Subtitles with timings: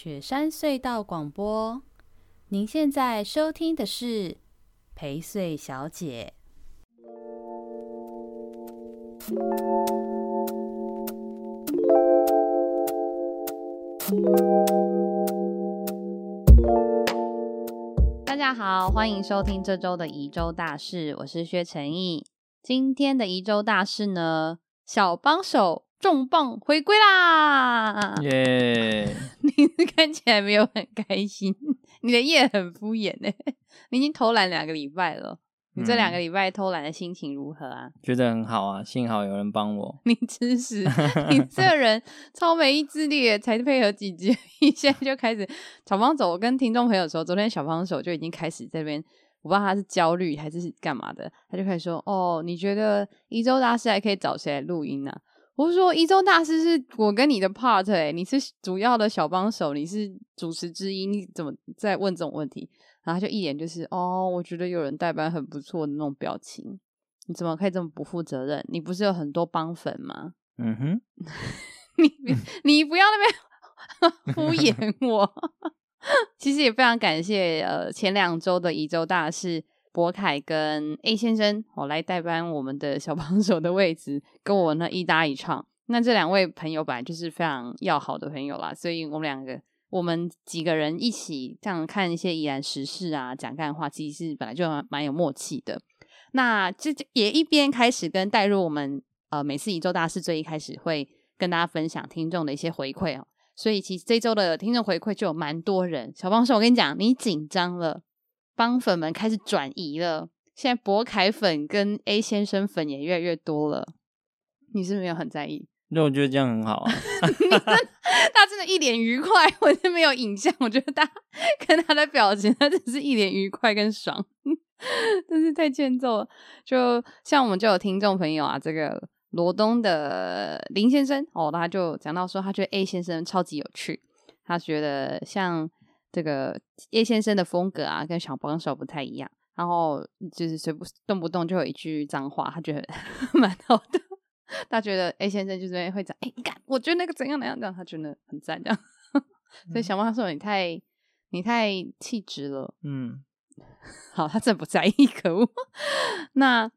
[0.00, 1.82] 雪山隧道广播，
[2.50, 4.36] 您现在收听的是
[4.94, 6.34] 陪睡小姐。
[18.24, 22.24] 大家好，欢迎收听这周的宜州大事，我是薛成义。
[22.62, 25.87] 今天的宜州大事呢，小帮手。
[25.98, 28.14] 重磅回归啦！
[28.22, 29.08] 耶！
[29.42, 31.54] 你看起来没有很开心，
[32.02, 33.32] 你的夜很敷衍呢。
[33.90, 35.38] 你已经偷懒两个礼拜了，
[35.74, 37.90] 你这两个礼拜偷懒的心情如何啊？
[38.02, 40.00] 觉得很好啊，幸好有人帮我。
[40.04, 40.86] 你吃屎！
[41.30, 42.00] 你这人
[42.32, 45.48] 超没意志力，才配合几集，你现在就开始
[45.84, 46.30] 小帮手。
[46.30, 49.02] 我跟听众朋友说，昨天小帮手就已经开始这边，
[49.42, 55.20] 我不知道他是焦虑还是是干嘛的，他就开始说：“哦，你觉得一周大师还可以找谁来录音呢、啊？”
[55.58, 62.70] 我是说，一周大师是我跟你的 part 诶、欸，你是主要的小帮手，你是主持之一，你怎么在问这种问题？
[63.02, 66.78] 然后他就一脸就是哦，我觉得有人代班很不错的那种表情。
[67.26, 68.64] 你怎么可以这么不负责任？
[68.68, 70.34] 你不是有很多帮粉吗？
[70.62, 71.00] 嗯哼，
[71.96, 75.28] 你 你不要那边 敷衍我。
[76.38, 79.64] 其实也非常感谢呃前两周的一周大事。
[79.98, 85.66] 博凯跟 A 先生，我来代班我们的小帮手的位置，跟我那一搭一唱。
[85.86, 89.60] 那这两位朋友本来就是非常要好的朋友啦，所以我们两个，
[89.90, 95.80] 我们几个人一起这样看一些宜兰时事啊，讲干话，其实是本来就蛮有默契的。
[96.30, 103.26] 那这也一边开始跟带入我们呃每次一周大事最一开始会跟大家分享听众的一些回馈哦。
[103.56, 106.12] 所以其实这周的听众回馈就有蛮多人。
[106.14, 108.02] 小帮手，我跟你讲，你紧张了。
[108.58, 113.86] 帮粉们开始转移了，现在博凯粉跟 A 先生粉也越来越多了。
[114.74, 115.68] 你是没有很在意？
[115.90, 116.84] 那我觉得这样很好
[118.34, 120.52] 他真的一脸愉快，我是没有影像。
[120.58, 121.08] 我觉得他
[121.60, 124.26] 看他的表情，他真是一脸愉快跟爽，
[125.30, 126.28] 真是太欠揍了。
[126.64, 134.02] 就像我们就有听众朋友啊，这个罗东的林先生哦，他就讲到说，他觉得 A 先生超级有趣，
[134.44, 135.70] 他觉得像。
[136.10, 136.60] 这个
[136.90, 142.86] 叶先生的风格啊，跟小帮手不太一样，然后就是随不动不动就有一句脏话，他觉得
[143.34, 144.00] 蛮好的。
[144.70, 148.78] 他觉得 A 先生就是会讲，哎，你看，我觉得那个怎样怎样，这样他觉得很赞，这样。
[149.70, 150.80] 所以小帮手，你太
[151.30, 151.70] 你太
[152.00, 153.22] 气质了，嗯，
[154.14, 155.50] 好，他真不在意，可恶。
[156.32, 156.70] 那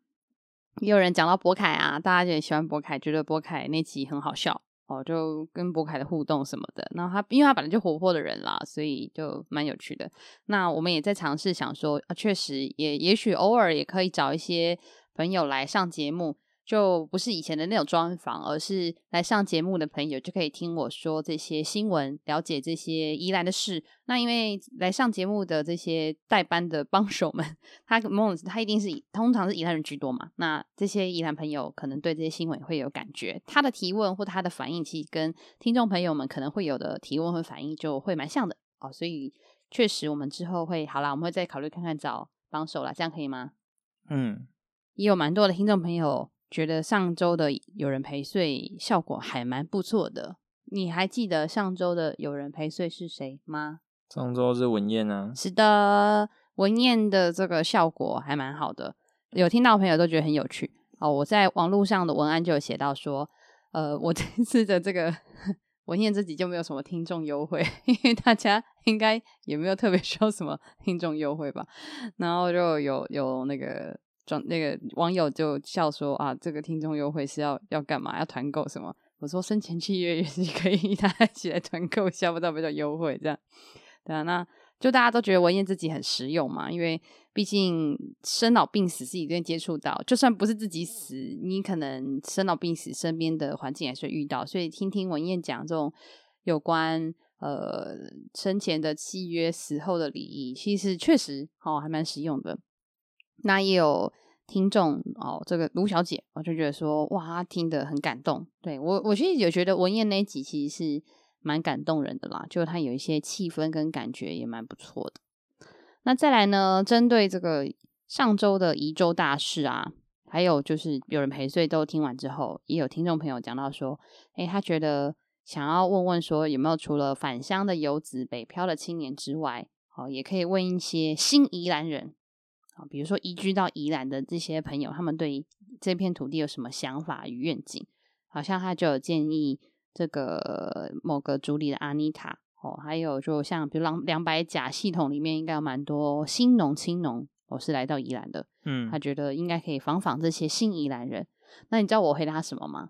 [0.81, 4.61] 也有人讲到博凯啊，大家就很喜欢博凯，觉得博凯那集很好笑。
[4.91, 10.11] 哦，就跟博凯的互动什么的，然后他因为他本来就活泼的人啦，所以就蛮有趣的。
[10.45, 14.77] 那我们也在尝试想说，啊，确实也也许偶尔也可以找一些
[15.13, 16.35] 朋友来上节目。
[16.63, 23.83] 就不是以前的那种专访，而是来上节目的朋友就可以听我说这些新闻，了解这些宜兰的事。
[24.05, 27.45] 那因为来上节目的这些代班的帮手们，
[27.85, 27.99] 他
[28.45, 30.31] 他一定是通常是宜兰人居多嘛。
[30.35, 38.91] 那这些宜兰朋友可能对这些新闻会有感觉，他的提问或他的反应，其实跟听众朋友们可能会有的提问和反应就会蛮像的哦。
[38.93, 39.33] 所以
[39.69, 43.51] 确实，我们之后会好啦，我们会再考虑看看找帮手啦，这样可以吗？
[44.09, 44.47] 嗯，
[44.93, 46.29] 也有蛮多的听众朋友。
[46.51, 50.35] 觉得上周的有人陪睡效果还蛮不错的，
[50.65, 53.79] 你还记得上周的有人陪睡是谁吗？
[54.09, 55.31] 上周是文燕啊。
[55.33, 58.93] 是的，文燕的这个效果还蛮好的，
[59.29, 60.69] 有听到朋友都觉得很有趣
[60.99, 61.09] 哦。
[61.09, 63.29] 我在网络上的文案就有写到说，
[63.71, 65.15] 呃，我这次的这个
[65.85, 71.65] 文燕自己就没有什么听众优惠， 因为大家应该也没有特别需要什么听众优惠吧。
[72.17, 73.97] 然后就有有那个。
[74.45, 78.17] 那个网友就笑说啊，这个听众优惠是要要干嘛？
[78.19, 78.95] 要团购什么？
[79.19, 83.37] 我说生前契约也是可以 大家一起来团购一下，不知道比较优惠这样。
[84.03, 84.45] 对啊，那
[84.79, 86.99] 就大家都觉得文燕自己很实用嘛，因为
[87.33, 95.93] 毕竟生老病死是一定接触到，就算不是自己死，你可能生老病死身边的环境也是遇到，所以听听文燕讲这种
[96.45, 97.95] 有关呃
[98.33, 102.57] 生前的契约、死后的礼仪，其实确实哦还蛮实用的。
[103.43, 104.11] 那也有。
[104.47, 108.45] 听众哦，这个卢小姐，我就觉得说，哇，她听得很感动。
[108.61, 111.03] 对我，我其实也觉得文燕那一集其实是
[111.39, 115.21] 蛮感动人的啦，就她有一些气氛跟感觉也蛮不错的。
[116.03, 117.65] 那再来呢，针对这个
[118.09, 119.93] 上周的宜州大事啊，
[120.27, 123.97] 还有就是有人陪睡都听完之后，也有听众朋友讲到说，
[124.35, 125.15] 诶，他觉得
[125.45, 129.65] 想要问问说，有没有除了返乡的游子、北漂的青年之外，
[129.95, 132.13] 哦，也可以问一些新宜兰人。
[132.89, 135.45] 比如说移居到宜兰的这些朋友，他们对
[135.79, 137.85] 这片土地有什么想法与愿景？
[138.27, 139.59] 好像他就有建议
[139.93, 151.27] 这个某个组里的阿妮塔哦，还有就像比如两两百甲系统里面应该有蛮多新农青农，我、哦、是来到宜兰的，嗯，他觉得应该可以访访这些新宜兰人。
[151.69, 152.89] 那你知道我回答他什么吗？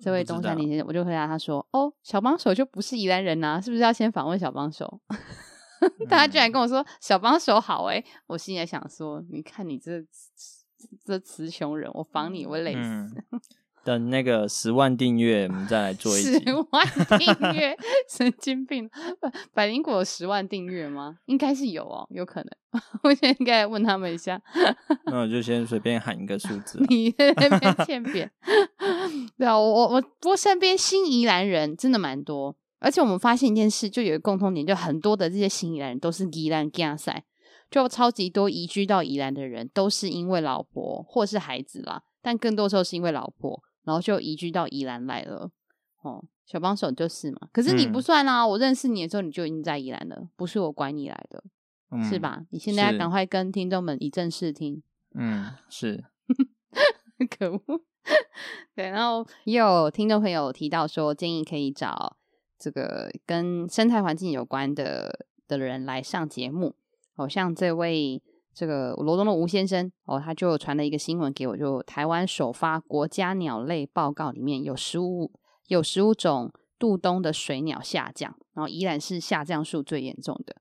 [0.00, 5.00] 这位东山林先生，我就回答他说：“哦，小帮手就不是宜兰人呐、啊，是不是要先访问小帮手？”
[6.08, 10.04] 他居然跟我说：“小帮手好哎！”我心里想说：“你看你这
[11.04, 12.78] 这词穷人，我防你我会累死。
[12.80, 13.12] 嗯
[13.82, 16.38] ”等那个十万订阅，我们再来做一集。
[16.38, 16.86] 十万
[17.18, 17.74] 订阅，
[18.10, 18.90] 神经病！
[19.54, 21.16] 百灵果有十万订阅吗？
[21.24, 22.50] 应该是有哦，有可能。
[23.02, 24.38] 我现在应该问他们一下。
[25.06, 26.78] 那我就先随便喊一个数字。
[26.90, 28.30] 你在那边欠扁。
[29.38, 37.24] 对啊，我我我，不过身边新宜兰人真的蛮多，而且我们发现一件事，就有一个共通点，就很多的这些新宜兰人都是宜兰家赛，
[37.70, 43.62] 就超级多移居到宜兰的人，都是因为老婆或是孩子啦，但更多时候是因为老婆。
[43.82, 45.50] 然后就移居到宜兰来了，
[46.02, 47.48] 哦，小帮手就是嘛。
[47.50, 51.42] 可是你不算啊，嗯、我认识你的时候你就已经在宜兰了，不是我拐你来的，
[51.90, 52.42] 嗯、是吧？
[52.50, 54.82] 你现在要赶快跟听众们以正视听。
[55.14, 56.04] 嗯，是。
[57.38, 57.62] 可恶。
[58.76, 62.18] 对，然后也有听众朋友提到说，建议可以找
[62.60, 66.76] 这个跟生态环境有关的的人来上节目，
[67.16, 68.22] 哦、像这位。
[68.52, 75.30] 这个罗东的吴先生哦，他就传了一个新闻给我，就台湾首发国家鸟类报告，里面有十五
[75.68, 80.56] 有十五种渡冬的水鸟下降，然后依然是下降数最严重的。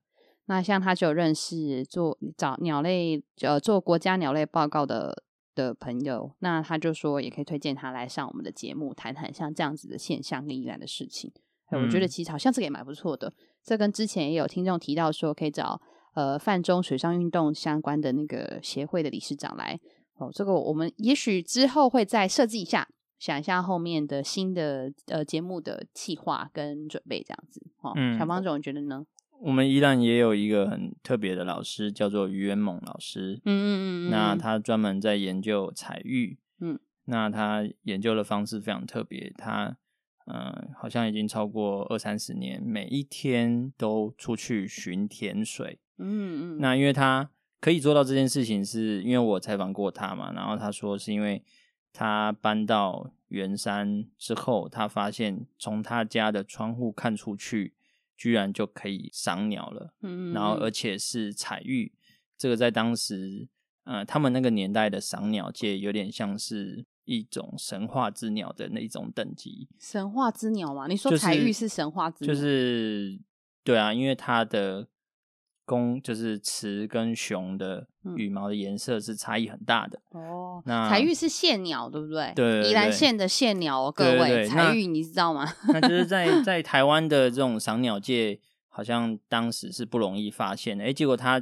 [0.45, 5.23] 那像他就认识做找鸟类呃做国家鸟类报告的
[5.55, 11.33] 的朋友，那他就说也可以推荐他来上我们的节目，谈谈像这样子的现象跟依然的事情。
[11.71, 13.33] 嗯、我觉得其实好像这个也蛮不错的。
[13.63, 15.81] 这跟之前也有听众提到说可以找。
[16.15, 19.79] 呃，泛中水上运动相关的那个协会的理事长来
[20.17, 22.89] 哦，这个我们也许之后会再设计一下，
[23.19, 27.93] 想一下后面的新的呃节目的计划跟准备这样子哦。
[27.95, 29.05] 嗯，小方总你觉得呢？
[29.39, 33.39] 我们依然也有一个很特别的老师，叫做于元猛老师。
[33.45, 36.39] 嗯嗯嗯，那他专门在研究彩玉。
[36.59, 39.77] 嗯，那他研究的方式非常特别，他嗯、
[40.29, 45.79] 呃，好像已经超过二三十年，每一天都出去巡田水。
[45.97, 47.29] 嗯嗯，那因为他
[47.59, 51.43] 可以做到这件事情，是因为我采访过他嘛，然后他说是因为
[51.91, 57.73] 他搬到圆山之后，他发现从他家的窗户看出去，
[58.15, 59.93] 居然就可以赏鸟了。
[60.01, 61.91] 嗯嗯，然后而且是彩玉，
[62.37, 63.47] 这个在当时，
[63.83, 69.67] 呃，他们那个年代的赏鸟界有点像是一种神话之鸟的那种等级。
[69.79, 70.87] 神话之鸟嘛？
[70.87, 72.33] 你说彩玉是神话之鸟？
[72.33, 73.19] 就是，就是
[73.63, 74.87] 对啊，因为它的。
[75.65, 80.63] 公就是雌跟雄的羽毛的颜色是差异很大的哦。
[80.65, 82.33] 那彩玉是线鸟，对不对？
[82.35, 85.45] 对，宜兰县的线鸟哦，各位，彩玉你知道吗？
[85.71, 90.85] 那就是在在台湾的这种赏鸟界，好像当时是不容易发现的。
[90.85, 91.39] 哎，结果他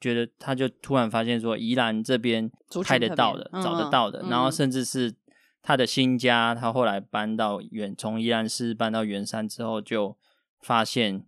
[0.00, 2.50] 觉得，他就突然发现说，宜兰这边
[2.84, 5.14] 拍得到的，找得到的，然后甚至是
[5.62, 10.16] 他的新家，他后来搬到远，从宜兰市搬到圆山之后，就
[10.60, 11.24] 发现。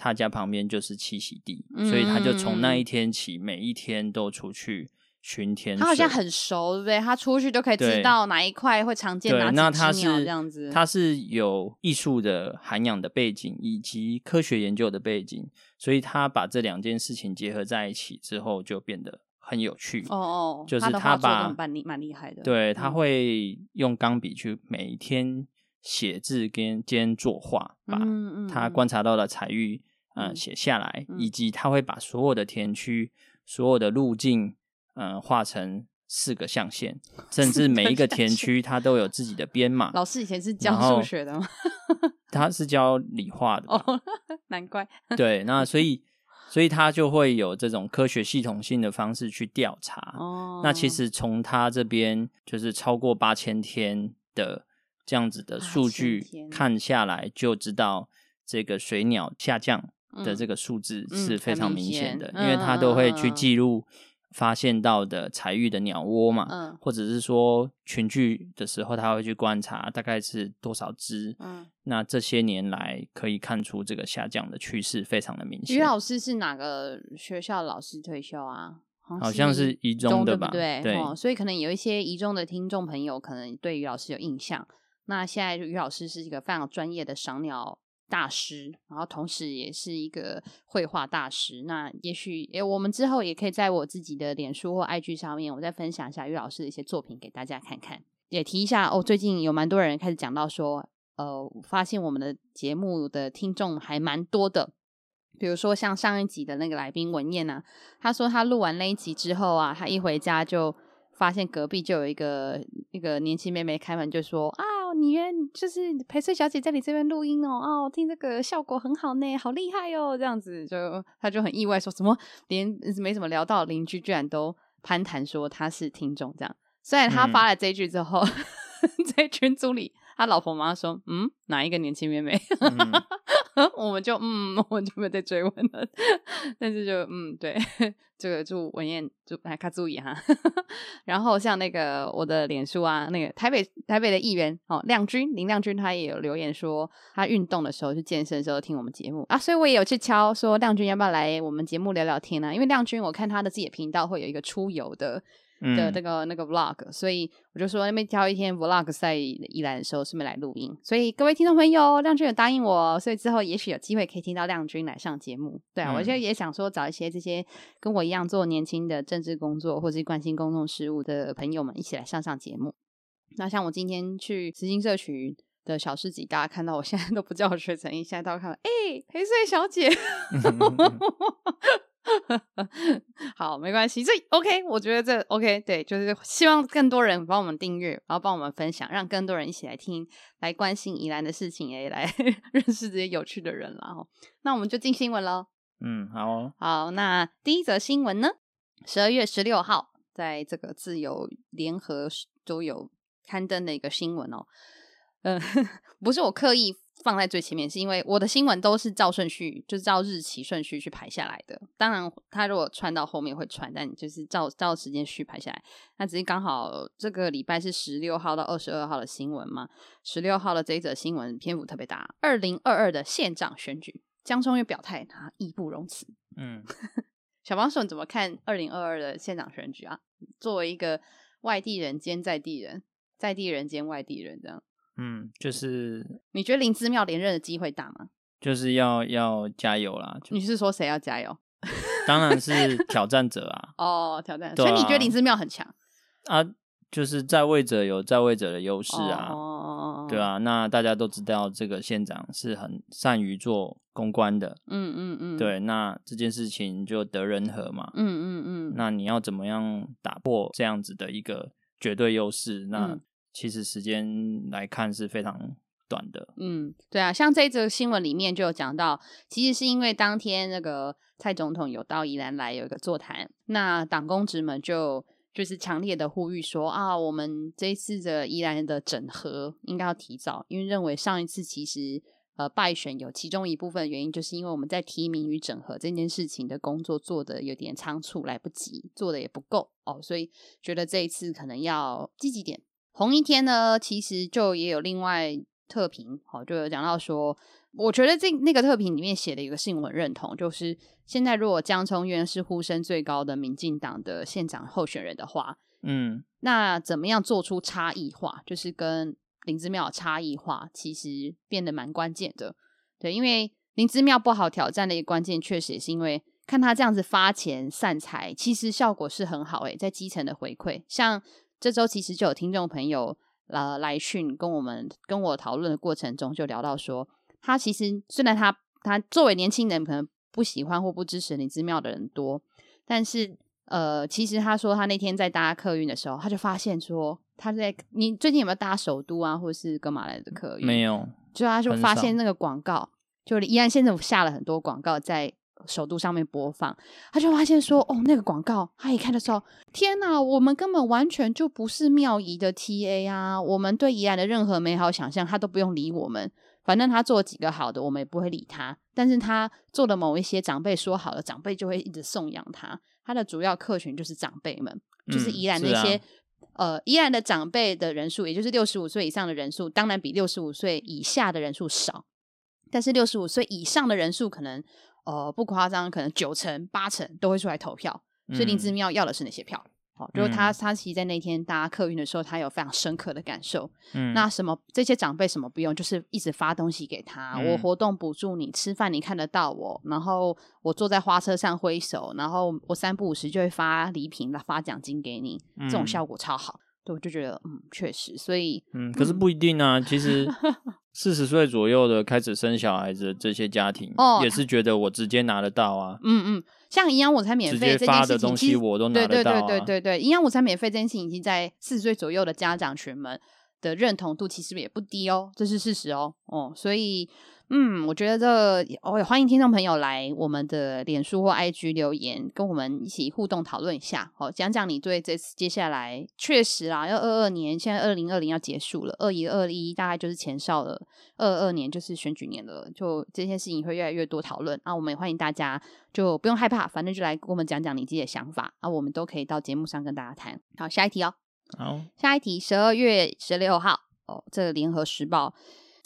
[0.00, 4.88] 他家旁边就是栖息地，嗯、所以他就从那一天起，每一天都出去
[5.20, 5.76] 巡天。
[5.76, 7.00] 他好像很熟，对不对？
[7.00, 10.70] 他出去就可以知道哪一块会常见哪几只鸟这样子。
[10.70, 20.04] 他是有艺术的涵养的背景，以及科学研究的背景，所以他把这两件事情结合在一起之后，就变得很有趣。
[20.10, 22.42] 哦哦，就是他把蛮厉蛮厉害的。
[22.42, 25.46] 对，他会用钢笔去每一天
[25.80, 27.98] 写字跟兼作画，把
[28.52, 29.82] 他观察到的彩玉。
[30.20, 33.12] 嗯，写下来，以及他会把所有的田区、
[33.46, 34.56] 所有的路径，
[34.94, 36.96] 嗯，画成四个象限，
[37.30, 39.90] 甚至每一个田区它都有自己的编码。
[39.92, 41.46] 老师以前是教数学的吗？
[42.32, 43.66] 他是教理化的。
[43.68, 44.00] 哦，
[44.48, 44.88] 难怪。
[45.16, 46.02] 对，那所以，
[46.48, 50.14] 所以他就会有这种科学系统性的方式去调查。
[50.18, 54.64] 哦，那其实从他这边就是超过八千天的
[55.04, 58.08] 这样子的数据看下来，就知道
[58.46, 59.90] 这个水鸟下降。
[60.24, 63.84] 的这个数字是非常明显的，嗯嗯、因为他都会去记录
[64.30, 71.34] 发现到的彩玉的鸟窝嘛，嗯、或者是说群聚的时候，他会去观察大概是多少只。
[71.38, 75.76] 嗯，那这些年来可以看出这个下降的趋势非常的明显。
[75.76, 78.80] 于老师是哪个学校老师退休啊？
[79.00, 80.48] 好像是一中的吧？
[80.52, 84.68] 对，对，对、哦，所以可能有一些一中的听众朋友可能对于老师有印象。
[85.06, 87.78] 那现在于老师是一个非常专业的赏鸟。
[88.08, 91.62] 大师，然后同时也是一个绘画大师。
[91.62, 98.02] 那也许，诶，我们之后也可以在我自己的脸书或 IG 上面，我再分享一下于老师的一些作品给大家看看。
[98.30, 104.72] 也提一下哦，最近有蛮多人开始讲到说，呃发现我们的节目的听众还蛮多的。
[105.38, 107.62] 比如说像上一集的那个来宾文燕啊，
[108.00, 110.74] 他说他录完那一集之后啊，他一回家就
[111.18, 126.56] 发现隔壁就有一个一个年轻妹妹开门就说啊，你原就是陪睡小姐在你这边录音哦，哦，听这个效果很好呢，好厉害哦，这样子就他就很意外说，说什么连没怎么聊到邻居居然都攀谈说他是听众这样。
[126.82, 129.92] 虽然他发了这一句之后，嗯、在群组里。
[130.16, 132.76] 他老婆妈说：“嗯，哪一个年轻妹妹？”嗯、
[133.76, 135.86] 我们就嗯， 我们就没有再追问了。
[136.58, 137.56] 但是就嗯，对，
[138.18, 140.16] 这个祝文燕祝还卡注意哈。
[141.04, 152.54] 然后像那个我的脸书啊，那个台北台北的议员哦，亮君林亮君，他也有留言说，他运动的时候去健身的时候听我们节目啊，所以我也有去敲说亮君要不要来我们节目聊聊天呢、啊？
[152.54, 155.22] 因为亮君我看他的自己的频道会有一个出游的。
[155.60, 160.76] 的那个那个 vlog，所以我就说那边挑一天 vlog 在宜兰的时候顺便来录音。
[160.82, 165.60] 所以各位听众朋友，亮君有答应我，所以之后也许有机会可以听到亮君来上节目。
[165.74, 167.44] 对啊，嗯、我现在也想说找一些这些
[167.80, 172.74] 跟我一样做年轻的政治工作或者是关心公众事务的朋友们一起来上上节目。
[173.36, 179.90] 那像我今天去慈心社区的小市集，大家看到我现在都不叫我薛成义，现在都看到哎、欸、陪睡小姐。
[183.36, 190.06] 好，没关系，这 OK，我觉得这 OK，对，就是希望更多人帮我们订阅，然后帮我们分享，让更多人一起来听，
[190.40, 192.12] 来关心宜兰的事情，也来
[192.52, 194.06] 认识这些有趣的人了哈。
[194.42, 195.46] 那我们就进新闻喽。
[195.80, 198.30] 嗯，好哦，好，那第一则新闻呢，
[198.86, 202.08] 十二月十六号，在这个自由联合
[202.44, 202.90] 都有
[203.26, 204.46] 刊登的一个新闻哦。
[205.22, 205.40] 嗯，
[206.02, 206.76] 不是我刻意。
[207.04, 211.60] 放在最前面，是因为我的新闻都是照顺序，就是照日期顺序去排下来的。
[211.76, 215.62] 当然，它如果串到后面会串，但就是照照时间序排下来。
[215.98, 219.68] 那只是刚好这个礼拜是十六号到二十二号的新闻嘛。
[220.02, 226.06] 十六号的这一则新闻篇幅特别大，二零二二的县长选举，江忠岳表态他义不容辞。
[226.36, 226.64] 嗯，
[227.44, 230.00] 小帮手你怎么看二零二二的县长选举啊？
[230.40, 231.00] 作为一个
[231.42, 232.82] 外地人兼在地人，
[233.16, 234.62] 在地人兼外地人这样。
[234.98, 238.08] 嗯，就是你觉得林之妙连任的机会大吗？
[238.40, 240.18] 就是要要加油啦！
[240.30, 241.36] 你是说谁要加油？
[242.06, 243.74] 当然是挑战者啊！
[243.78, 245.66] 哦，挑战者，所以你觉得林之妙很强
[246.26, 246.44] 啊？
[246.90, 249.28] 就是在位者有在位者的优势啊！
[249.30, 254.56] 哦，对啊，那大家都知道这个县长是很善于做公关的。
[254.68, 257.90] 嗯嗯嗯，对，那这件事情就得人和嘛。
[257.94, 262.68] 嗯嗯嗯，那你要怎么样打破这样子的一个绝对优势？
[262.70, 263.00] 那、嗯
[263.32, 265.56] 其实时间来看是非常
[265.88, 266.34] 短的。
[266.36, 282.02] 嗯，对啊，像这则新闻里面就有讲到，其实是因为当天那个蔡总统有到宜兰来有一个座谈，那党公职们就就是强烈的呼吁说啊，我们这一次的宜兰的整合应该要提早，因为认为上一次其实
[282.36, 290.30] 呃败选有其中一部分原因，就是因为我们在提名与整合这件事情的工作做的有点仓促，来不及，做的也不够哦，所以
[290.60, 292.60] 觉得这一次可能要积极点。
[292.98, 295.32] 同一天呢，其实就也有另外
[295.68, 297.38] 特评，好，就有讲到说，
[297.76, 300.76] 我觉得这那个特评里面写的一个信我很认同，就是
[301.06, 309.14] 现在如果江聪渊是呼声最高的民进党的县长候选人的话，嗯，那怎么样做出差异化，就是跟
[309.44, 312.56] 林之妙差异化，其实变得蛮关键的，
[312.98, 321.22] 对，因为林之妙不好挑战的一个关键，确实也是因为看他这样子发钱散财，其实效果是很好，诶，在基层的回馈，像。
[321.60, 323.16] 这周其实就有听众朋友
[323.48, 327.08] 呃来讯跟我们跟我讨论的过程中，就聊到说，
[327.40, 332.40] 他其实虽然他他作为年轻人可能不喜欢或不支持林之妙的人多，
[332.84, 340.66] 但是呃，其实他说他那天在搭客运的时候，他就发现说他在你最近有没有搭首都啊，或者是干嘛来的客运？
[340.66, 342.90] 没有，就他就发现那个广告，
[343.24, 345.32] 就宜安县政府下了很多广告在。
[345.66, 346.76] 首都上面播放，
[347.12, 353.40] 他就发现说：“哦，那个广告，他一看的时候，天哪，我们根本完全就不是妙宜的 TA 啊！
[353.40, 356.30] 我们对宜兰的任何美好想象，他都不用理我们。
[356.64, 358.76] 反正他做几个好的，我们也不会理他。
[358.94, 362.78] 但是他做的某一些长辈说好的，长辈就会一直颂扬他。
[363.04, 365.98] 他的主要客群就是长辈们，就是宜兰那些、
[366.54, 372.04] 呃，宜兰的长辈的人数，也就是六十五岁以上的人数，当然比六十五岁以下的人数少，
[372.70, 374.62] 但是六十五岁以上的人数可能。”
[375.08, 378.02] 呃，不夸张，可能九成八成都会出来投票，
[378.34, 379.64] 所以林志妙要的是哪些票？
[379.94, 383.70] 好、嗯，就是他他其实在那天搭客运的时候，他有非常深刻的感受。
[383.94, 396.60] 嗯，那什么这些长辈什么不用，就是一直发东西给他，嗯、我活动补助你吃饭，你看得到我，然后我坐在花车上挥手，然后我三不五时就会发礼品、发奖金给你，这种效果超好。
[396.84, 399.78] 对，我就觉得嗯，确实，所以嗯，可是不一定啊。
[399.78, 400.26] 嗯、其实
[400.92, 405.98] 四十岁左右的开始生小孩子的这些家庭，哦，也是觉得我直接拿得到啊。
[406.02, 413.20] 嗯嗯，像营养午餐免费这件事情，直接发的东西我都拿得到、啊、对对对对对对，营养午餐免费这件事情，已经在四十岁左右的家长群们
[413.60, 416.14] 的认同度其实也不低哦，这是事实哦。
[416.26, 417.08] 哦，所以。
[417.50, 424.12] 嗯，我觉得这我也欢迎听众朋友来我们的脸书或 IG 留言，跟我们一起互动讨论一下。
[424.18, 430.78] 哦，讲讲你对这次接下来确实啊，要二二年，现在二零二零要结束了，二一二一大概就是前哨了，
[431.16, 434.76] 二二年就是选举年了，就这些事情会越来越多讨论啊。
[434.76, 435.58] 我们也欢迎大家，
[435.90, 440.38] 就不用害怕，反正就来跟我们讲讲你自己的想法啊，我们都可以到节目上跟大家谈。
[440.58, 441.14] 好，下一题哦。
[441.56, 445.34] 好，下一题，十二月十六号哦，这个联合时报。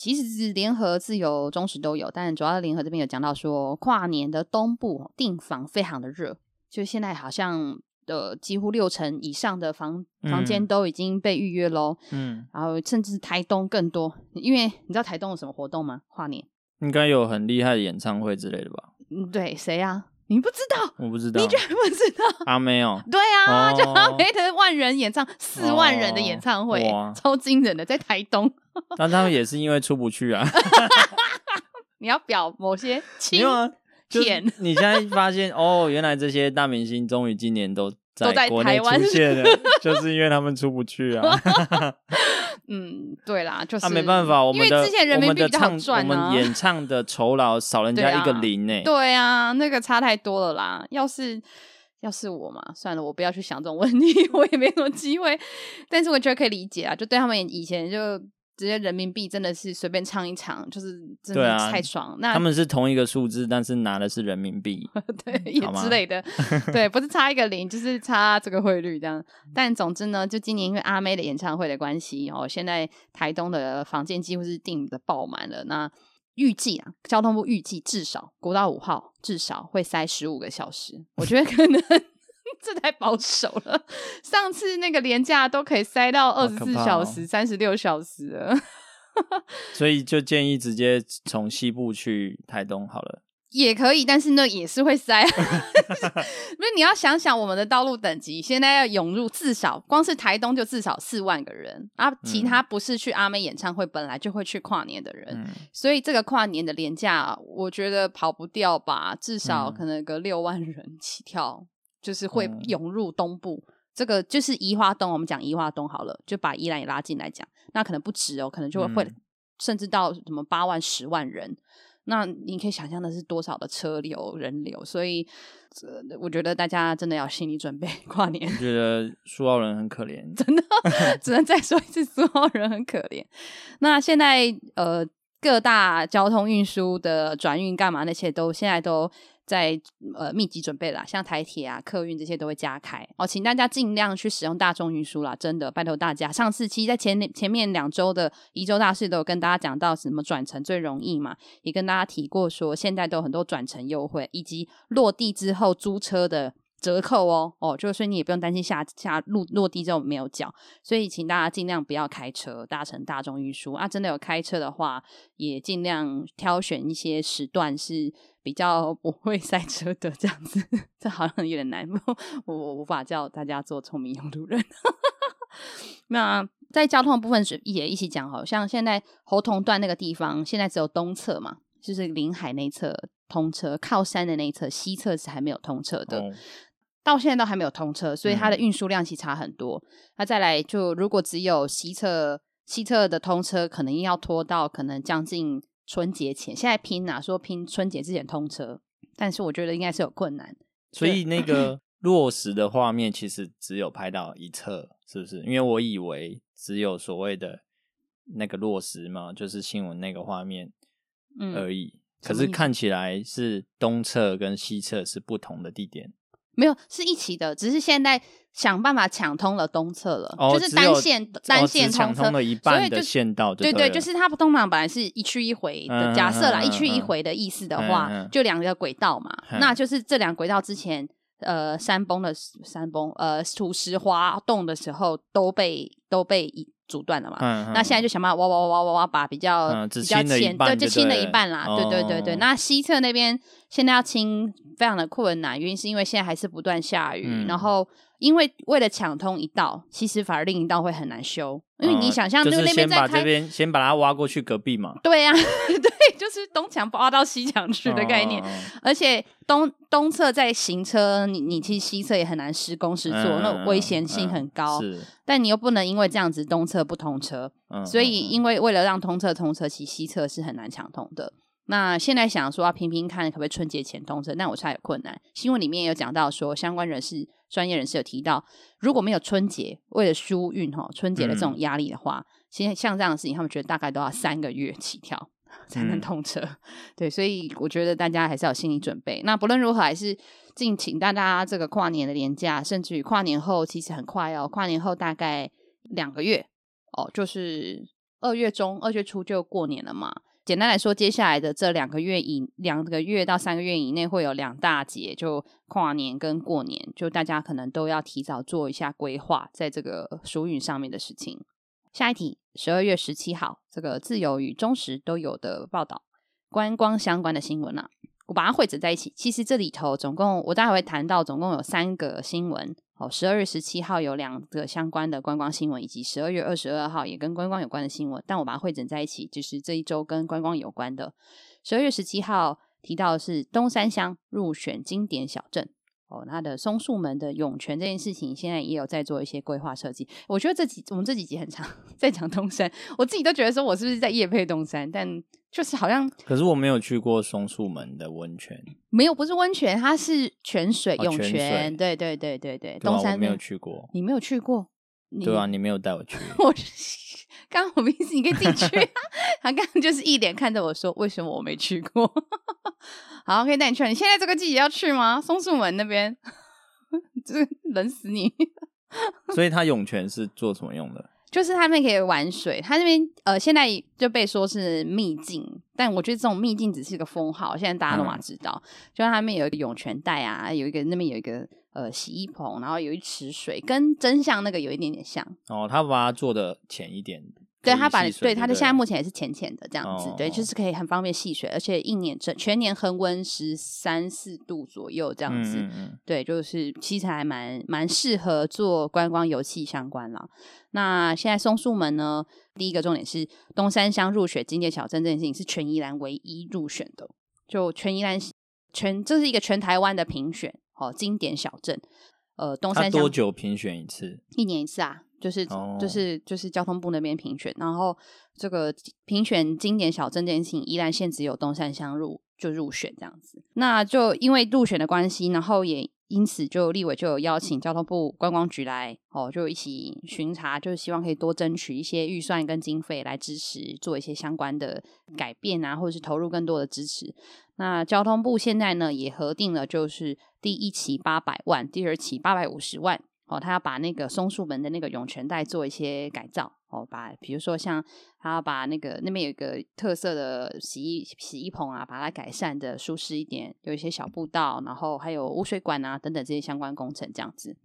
[0.03, 6.37] 其实是联合、自由、中时都有，但主要联合这边有讲到说，跨年的东部订房非常的热，
[6.69, 11.97] 就现在好像的几乎六成以上的房房间都已经被预约喽。
[12.11, 16.03] 嗯，然后甚至台东更多，因为你知道台东有什么活动吗？
[16.09, 16.45] 跨年
[16.81, 18.95] 应该有很厉害的演唱会之类的吧？
[19.09, 20.07] 嗯，对，谁呀？
[20.33, 20.91] 你不知道？
[20.97, 22.25] 我不知道，你居然不知道？
[22.47, 28.51] 阿妹哦，对啊，哦、就阿妹的万人演唱，四万人的演唱会，哦、超惊人的，在台东。
[28.97, 30.49] 但他们也是因为出不去啊。
[31.99, 33.71] 你要表某些亲 没有啊？
[34.09, 38.49] 就是、你现在发现哦，原来这些大明星终于今年都在台
[38.81, 41.39] 湾出现了，就是因为他们出不去啊。
[42.75, 48.83] 嗯，对啦，就是他、啊、没办法，我们的之前人民币比较好赚、啊、我们演唱的酬劳 少人家一个零呢、欸。
[48.83, 50.83] 对啊，那个差太多了啦。
[50.91, 51.39] 要是
[52.01, 55.39] 要是我嘛，算了，我不要去想这种问题， 我也没什么机会。
[55.91, 57.99] 但是我觉得可以理解啊，就对他们以前就。
[58.57, 62.13] 直接人民币真的是随便唱一场，就是真的太爽。
[62.13, 64.89] 啊、那他们是同一个数字，但是拿的是人民币，
[65.25, 66.23] 对，也之类的，
[66.73, 69.25] 对，不是差一个零，就是差这个汇率这样。
[69.55, 75.65] 但总之呢，就今年因为阿妹的演唱会的关系，哦，现在台东的房间几乎是订的爆满了。
[75.65, 75.91] 那
[76.35, 81.83] 预计啊，交通部预计至少国道五号至少会塞十五个小时，我觉得可能。
[82.63, 83.83] 这太保守了，
[84.23, 88.57] 上次那个廉价都可以塞到二十四小时、三十六小时了，
[89.73, 95.23] 所以就建议直接从西部去台东好了，也可以，但是那也是会塞。
[95.29, 111.67] 不是你要想想，我们的道路等级现在要涌入至少，光是台东就至少四万个人啊，其他不是去阿妹演唱会，本来就会去跨年的人，嗯、所以这个跨年的廉价，我觉得跑不掉吧，至少可能个六万人起跳。
[112.03, 115.13] 就是会涌入东部，嗯、这个就是宜花东。
[115.13, 119.17] 我们讲宜花东好了，就把宜兰也拉进来讲，那可能不止哦，可能就会会、嗯、
[119.61, 121.57] 甚至到什么八万、十万人。
[122.05, 125.25] 那你可以想象的是多少的车流人流，所以
[126.19, 128.45] 我觉得大家真的要心理准备 跨年。
[128.45, 130.65] 我觉得苏澳人很可怜，真的
[131.23, 133.25] 只能再说一次，苏澳人很可怜。
[133.79, 135.07] 那现在呃，
[135.41, 139.09] 各大交通运输的转运干嘛那些都现在都。
[139.45, 139.81] 在
[140.17, 146.31] 呃密集准备啦，像台铁啊、客运这些都会加开哦，请大家尽量去使用大众运输啦，真的拜托大家。
[146.31, 165.03] 上次其实，在前前面两周的宜州大事都有跟大家讲到什么转乘最容易嘛，也跟大家提过说，现在都有很多转乘优惠，以及落地之后租车的折扣哦哦，就所以你也不用担心下下落落地之后没有缴，所以请大家尽量不要开车搭乘大众运输啊，真的有开车的话，
[165.37, 168.13] 也尽量挑选一些时段是。
[168.45, 170.61] 比较不会 塞车的这样子，
[170.99, 171.89] 这好像有点难，
[172.45, 174.61] 我我无法叫大家做聪明用路人。
[176.11, 182.93] 那在交通的部分是也一起讲，好像现在侯同段那个地方，现在只有东侧嘛，就是临海那侧
[183.29, 186.33] 通车，靠山的那一侧西侧是还没有通车的，哦、
[187.05, 189.83] 到现在都还没有通车，所以它的运输量其实差很多。
[190.17, 195.63] 那、嗯、再来就如果只有西侧西侧的通车，可能要拖到可能将近。
[195.85, 198.81] 春节前，现在拼啊，说拼春节之前通车，
[199.17, 200.57] 但是我觉得应该是有困难。
[200.93, 205.43] 所以那个 落实的画面其实只有拍到一侧，是不是？
[205.43, 207.65] 因为我以为只有所谓的
[208.37, 210.73] 那个落实嘛，就是新闻那个画面
[211.57, 211.93] 而已。
[211.95, 216.13] 嗯，可是看起来是东侧跟西侧是不同的地点。
[216.55, 218.21] 没有，是一起的，只是现在
[218.53, 231.09] 想办法抢通了东侧了，哦、就是单线单线通车，抢通了一半的线道对，对对，就是它通常本来是一去一回的，假设啦，嗯、一去一回的意思的话，嗯、就两个轨道嘛，嗯、那就是这两轨道之前
[231.43, 236.53] 呃山崩的山崩呃土石滑动的时候都被都被
[236.89, 237.37] 阻断了嘛。
[237.41, 241.65] 嗯嗯、那现在就想办法挖挖挖挖挖挖，把比较、嗯、比较浅，对，就清了一半啦。
[241.69, 247.87] 哦、对对对对，那西侧那边现在要清非常的困难，原因是因为现在还是不断下雨，嗯、然后。
[248.23, 254.95] 因为为了抢通一道，其实反而另一道会很难修，因为你想象就那边在开，这边先把它挖过去隔壁嘛。
[255.03, 255.35] 对呀、啊，
[255.67, 258.41] 对，就是东墙挖到西墙去的概念。
[258.41, 258.47] 哦、
[258.81, 264.81] 而且东东侧在行车，你你其实西侧也很难施工施作，嗯、那危险性很高。
[264.81, 271.33] 是，但你又不能因为这样子东侧不通车，嗯、所以因为为了让通车通车，其实西侧是很难抢通的。
[271.73, 274.35] 那现在想说要拼拼看，可不可以春节前通车？
[274.35, 275.19] 但我猜有困难。
[275.33, 278.45] 新闻里面有讲到说，相关人士、专业人士有提到，
[278.79, 285.31] 如果没有春节，为了疏运哈春节的这种压力的话，现在、嗯、像这样的事情，他们觉得大概都要三个月起跳
[285.67, 286.41] 才能通车。
[286.43, 286.57] 嗯、
[286.95, 289.23] 对，所以我觉得大家还是要有心理准备。
[289.25, 290.15] 那不论如何，还是
[290.55, 295.51] 敬请大家这个跨年的年假，甚至于跨年后，其实很快哦，跨年后大概
[295.85, 296.45] 两个月
[296.99, 297.89] 哦，就是
[298.21, 300.13] 二月中、二月初就过年了嘛。
[300.45, 311.41] 简单来说，接下来的这两个月以两个月到三个月以内会有两大节，就跨年跟过年，就大家可能都要提早做一下规划，在这个疏运上面的事情。
[311.93, 316.03] 下一题，十二月十七号，这个自由与中时都有的报道，
[316.49, 317.89] 观光相关的新闻啊，
[318.27, 319.13] 我把它汇整在一起。
[319.15, 322.75] 其实这里头总共，我待会会谈到总共有三个新闻。
[322.99, 331.13] 哦，十二月十七号有两个相关的观光新闻，以及十二月二十二号也跟观光有关的新闻，但我把它汇整在一起，就是这一周跟观光有关的。
[331.65, 335.69] 十二月十七号提到的是东山乡入选经典小镇。
[336.13, 340.07] 哦，它的松树门的涌泉这件事情，现在也有在做一些规划设计。
[340.29, 345.09] 我觉得这几我们这几集很长， 在讲东山，我自己都觉得说我是不是在夜配东山，但
[345.51, 346.09] 就是好像。
[346.25, 351.33] 可是我没有去过松树门的温泉，没有，不是温泉，它是泉水涌泉。
[351.33, 354.69] 泉对对对对对，东山没有去过，你没有去过，
[355.25, 356.19] 对啊，你没有带我去。
[356.39, 356.53] 我
[357.53, 358.77] 刚刚我意思，你可以进去。
[358.81, 358.89] 啊
[359.43, 362.11] 他刚刚就是一脸看着我说：“为什么我没去过？”
[363.27, 363.87] 好，可以带你去。
[363.87, 365.21] 你现在这个季节要去吗？
[365.21, 366.17] 松树门那边，
[367.25, 368.33] 这冷死你。
[369.35, 371.11] 所以它涌泉是做什么用的？
[371.31, 372.61] 就是他们可以玩水。
[372.61, 377.57] 他那边呃，现在就被说是秘境，但我觉得这种秘境只是一个封号。
[377.57, 385.27] 现在大家都嘛知道，嗯、就他们有一个涌泉带啊，有一个那边有一个呃洗衣棚，然后有一池水，跟真相那个有一点点像。
[385.49, 387.23] 哦，他把它做的浅一点。
[387.63, 400.29] 对他把对他的现在目前也是浅浅的这样子，哦、对，就是可以很方便戏水，而且一年整全年恒温十三四度左右这样子，嗯嗯对，就是其实还蛮蛮适合做观光游憩相关了。
[400.73, 402.25] 那现在松树门呢，
[402.57, 407.09] 第一个重点是东山乡入选经典小镇这件事情是全宜兰唯一入选的，
[407.47, 408.19] 就全宜兰
[408.73, 411.81] 全这是一个全台湾的评选哦，经典小镇。
[412.35, 414.19] 呃，东山乡多久评选一次？
[414.31, 415.03] 一年一次啊。
[415.23, 415.47] 就是
[415.81, 417.97] 就是就是交通部那边评选，然后
[418.35, 423.41] 这个评选经典小镇这件事情，宜兰县只有东山乡入就入选这样子。
[423.55, 434.83] 那就因为入选的关系，然后也因此就立委就有邀请交通部观光局来哦，就一起巡查，就是希望可以多争取一些预算跟经费来支持做一些相关的
[435.17, 437.15] 改变啊，或者是投入更多的支持。
[437.57, 443.01] 那交通部现在呢也核定了，就是第一期八百万，第二期八百五十万。
[443.33, 447.83] 哦，他要把那个松树门的那个涌泉带做一些改造，哦，把比如说像
[448.19, 457.57] 他要把那个那边有一个特色的洗衣洗衣棚啊，把它改善的舒适一点，有一些小步道，然后还有污水管啊等等这些相关工程这样子。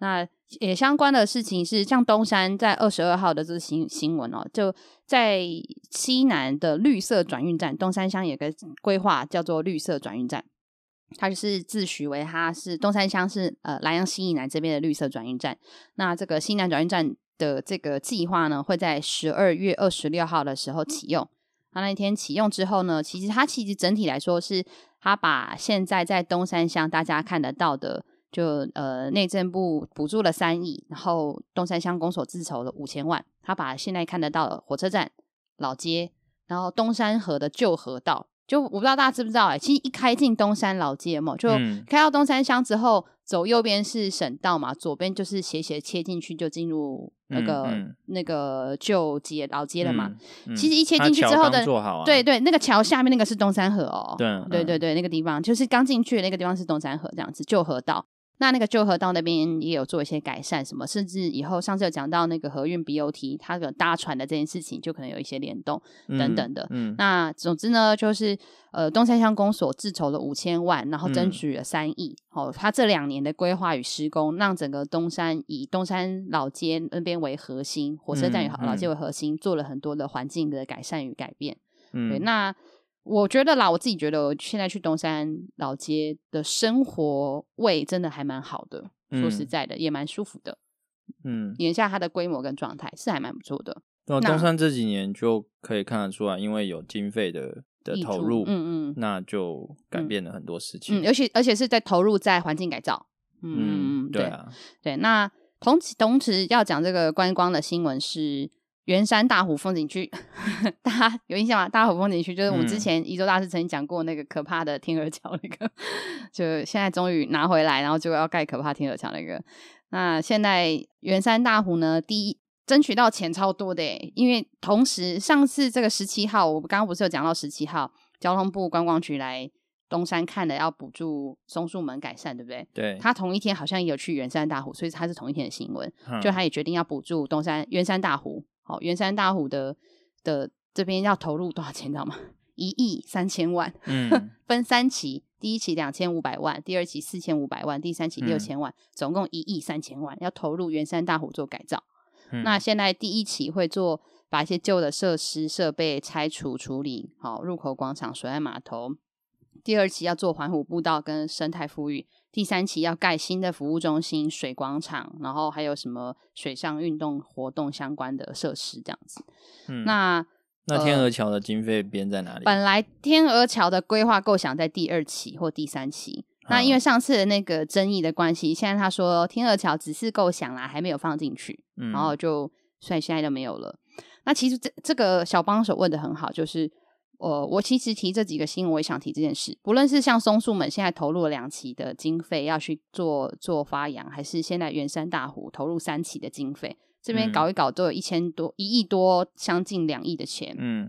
[0.00, 0.26] 那
[0.60, 4.72] 也相关的事情是，像东山在二十二号的这个新新闻哦，就
[5.04, 5.42] 在
[5.90, 10.44] 西南的绿色转运站，东山乡有个规划叫做绿色转运站。
[11.16, 15.56] 他就是自诩为他是东山乡是呃兰阳西以南这边的绿色转运站。
[15.94, 21.26] 那这个西南转运站的这个计划呢，会在十二月二十六号的时候启用。
[21.72, 24.64] 那那天启用之后呢，其实它其实整体来说是，
[25.00, 35.12] 他把现在在东山乡大家看得到的，就呃内政部补助了三亿，然后东山乡公所自筹了五千万，他把现在看得到的火车站、
[35.56, 36.10] 老街，
[36.46, 38.26] 然后东山河的旧河道。
[38.48, 41.50] 就我不知道大家知不知道哎、欸，其实一开进东山老街嘛，就
[41.86, 50.10] 开到东山乡之后，嗯、走右边是省道嘛，左边就是斜斜切进去就进入那个、嗯嗯、那个旧街老街了嘛。
[50.56, 54.14] 其实一切进去之后的，啊、对对，那个桥下面那个是东山河哦。
[54.16, 58.06] 对、嗯、对对对，那个地方就是刚进去的那个地方是东山河这样子旧河道。
[58.38, 66.66] 那那个旧河道那边也有做一些改善，什么甚至以后上次有讲到那个河运 BOT，它的搭船的这件事情就可能有一些联动等等的。
[66.70, 68.38] 嗯，嗯那总之呢，就是
[68.70, 72.16] 呃东山乡公所自筹了五千万，然后争取了三亿。
[72.34, 81.56] 嗯、哦，它这两年的规划与施工，让整个东山以东山老街那边为核心，火车站与老街为核心，做了很多的环境的改善与改变。
[81.92, 82.54] 嗯，对，那。
[83.08, 88.90] 我觉得啦，我自己觉得，我现在去东山老街的生活味真的还蛮好的。
[89.10, 90.58] 嗯、说实在的，也蛮舒服的。
[91.24, 93.80] 嗯，眼下它的规模跟状态是还蛮不错的。
[94.06, 101.00] 那东山这几年就可以看得出来，因为有经费的的投入，嗯嗯，那就改变了很多事情。
[101.00, 103.08] 嗯，而且而且是在投入在环境改造。
[103.42, 104.48] 嗯，嗯对啊，
[104.82, 104.96] 对。
[104.96, 108.50] 那同时同时要讲这个观光的新闻是。
[108.88, 110.10] 圆山大湖风景区，
[110.80, 111.68] 大家有印象吗？
[111.68, 115.70] 大湖风景区就是我们之前宜州大师曾经讲过那个可怕的天鹅桥，那个、 嗯、
[116.32, 119.44] 就现在终于拿回来，然后就要盖可怕天鹅桥那个。
[119.90, 123.82] 那现在圆山大湖呢，第一争取到钱超多的，
[124.14, 129.50] 因为同时上次这个十七号，我刚刚不是有讲到十七号交通部观光局来
[129.90, 132.66] 东山看的，要补助松树门改善，对不对？
[132.72, 132.98] 对。
[132.98, 138.42] 他同一天好像也有去圆山大湖，所以他是同一天的新闻，嗯、就他也决定要补助东山圆山大湖。
[138.68, 139.74] 好，圆山大湖的
[140.22, 142.16] 的这边要投入多少钱，知道吗？
[142.54, 151.82] 一亿三千万，嗯， 分三期，第一期两千五百万，第二期四千五百万，第三期六千万，嗯、总共一亿三千万要投入圆山大湖做改造。
[152.30, 158.90] 嗯、那现在第一期会做把一些旧的设施设备拆除处理，好，入口广场、水岸码头。
[159.64, 162.06] 第二期要做环湖步道跟生态复育。
[162.30, 169.24] 第三期要盖新的服务中心、水广场，然后还有什么水上运动活动相关的设施这样子。
[169.68, 170.24] 嗯，那
[170.66, 172.38] 那天鹅桥的经费编在哪里？
[172.38, 176.26] 呃，本来天鹅桥的规划构想在第二期或第三期。
[176.44, 183.78] 啊，那因为上次的那个争议的关系，现在他说天鹅桥只是构想啦，还没有放进去，嗯，然后就所以现在就没有了。
[184.24, 186.70] 那其实这这个小帮手问的很好，就是。
[187.18, 189.58] 呃，我其实提这几个新闻，我也想提这件事。
[189.62, 200.54] 不论是像松树们现在投入了两期的经费要去做做发扬，还是现在圆山大湖投入三期的经费，这边搞一搞都有一千多、一亿多，将近两亿的钱。
[200.58, 200.88] 嗯，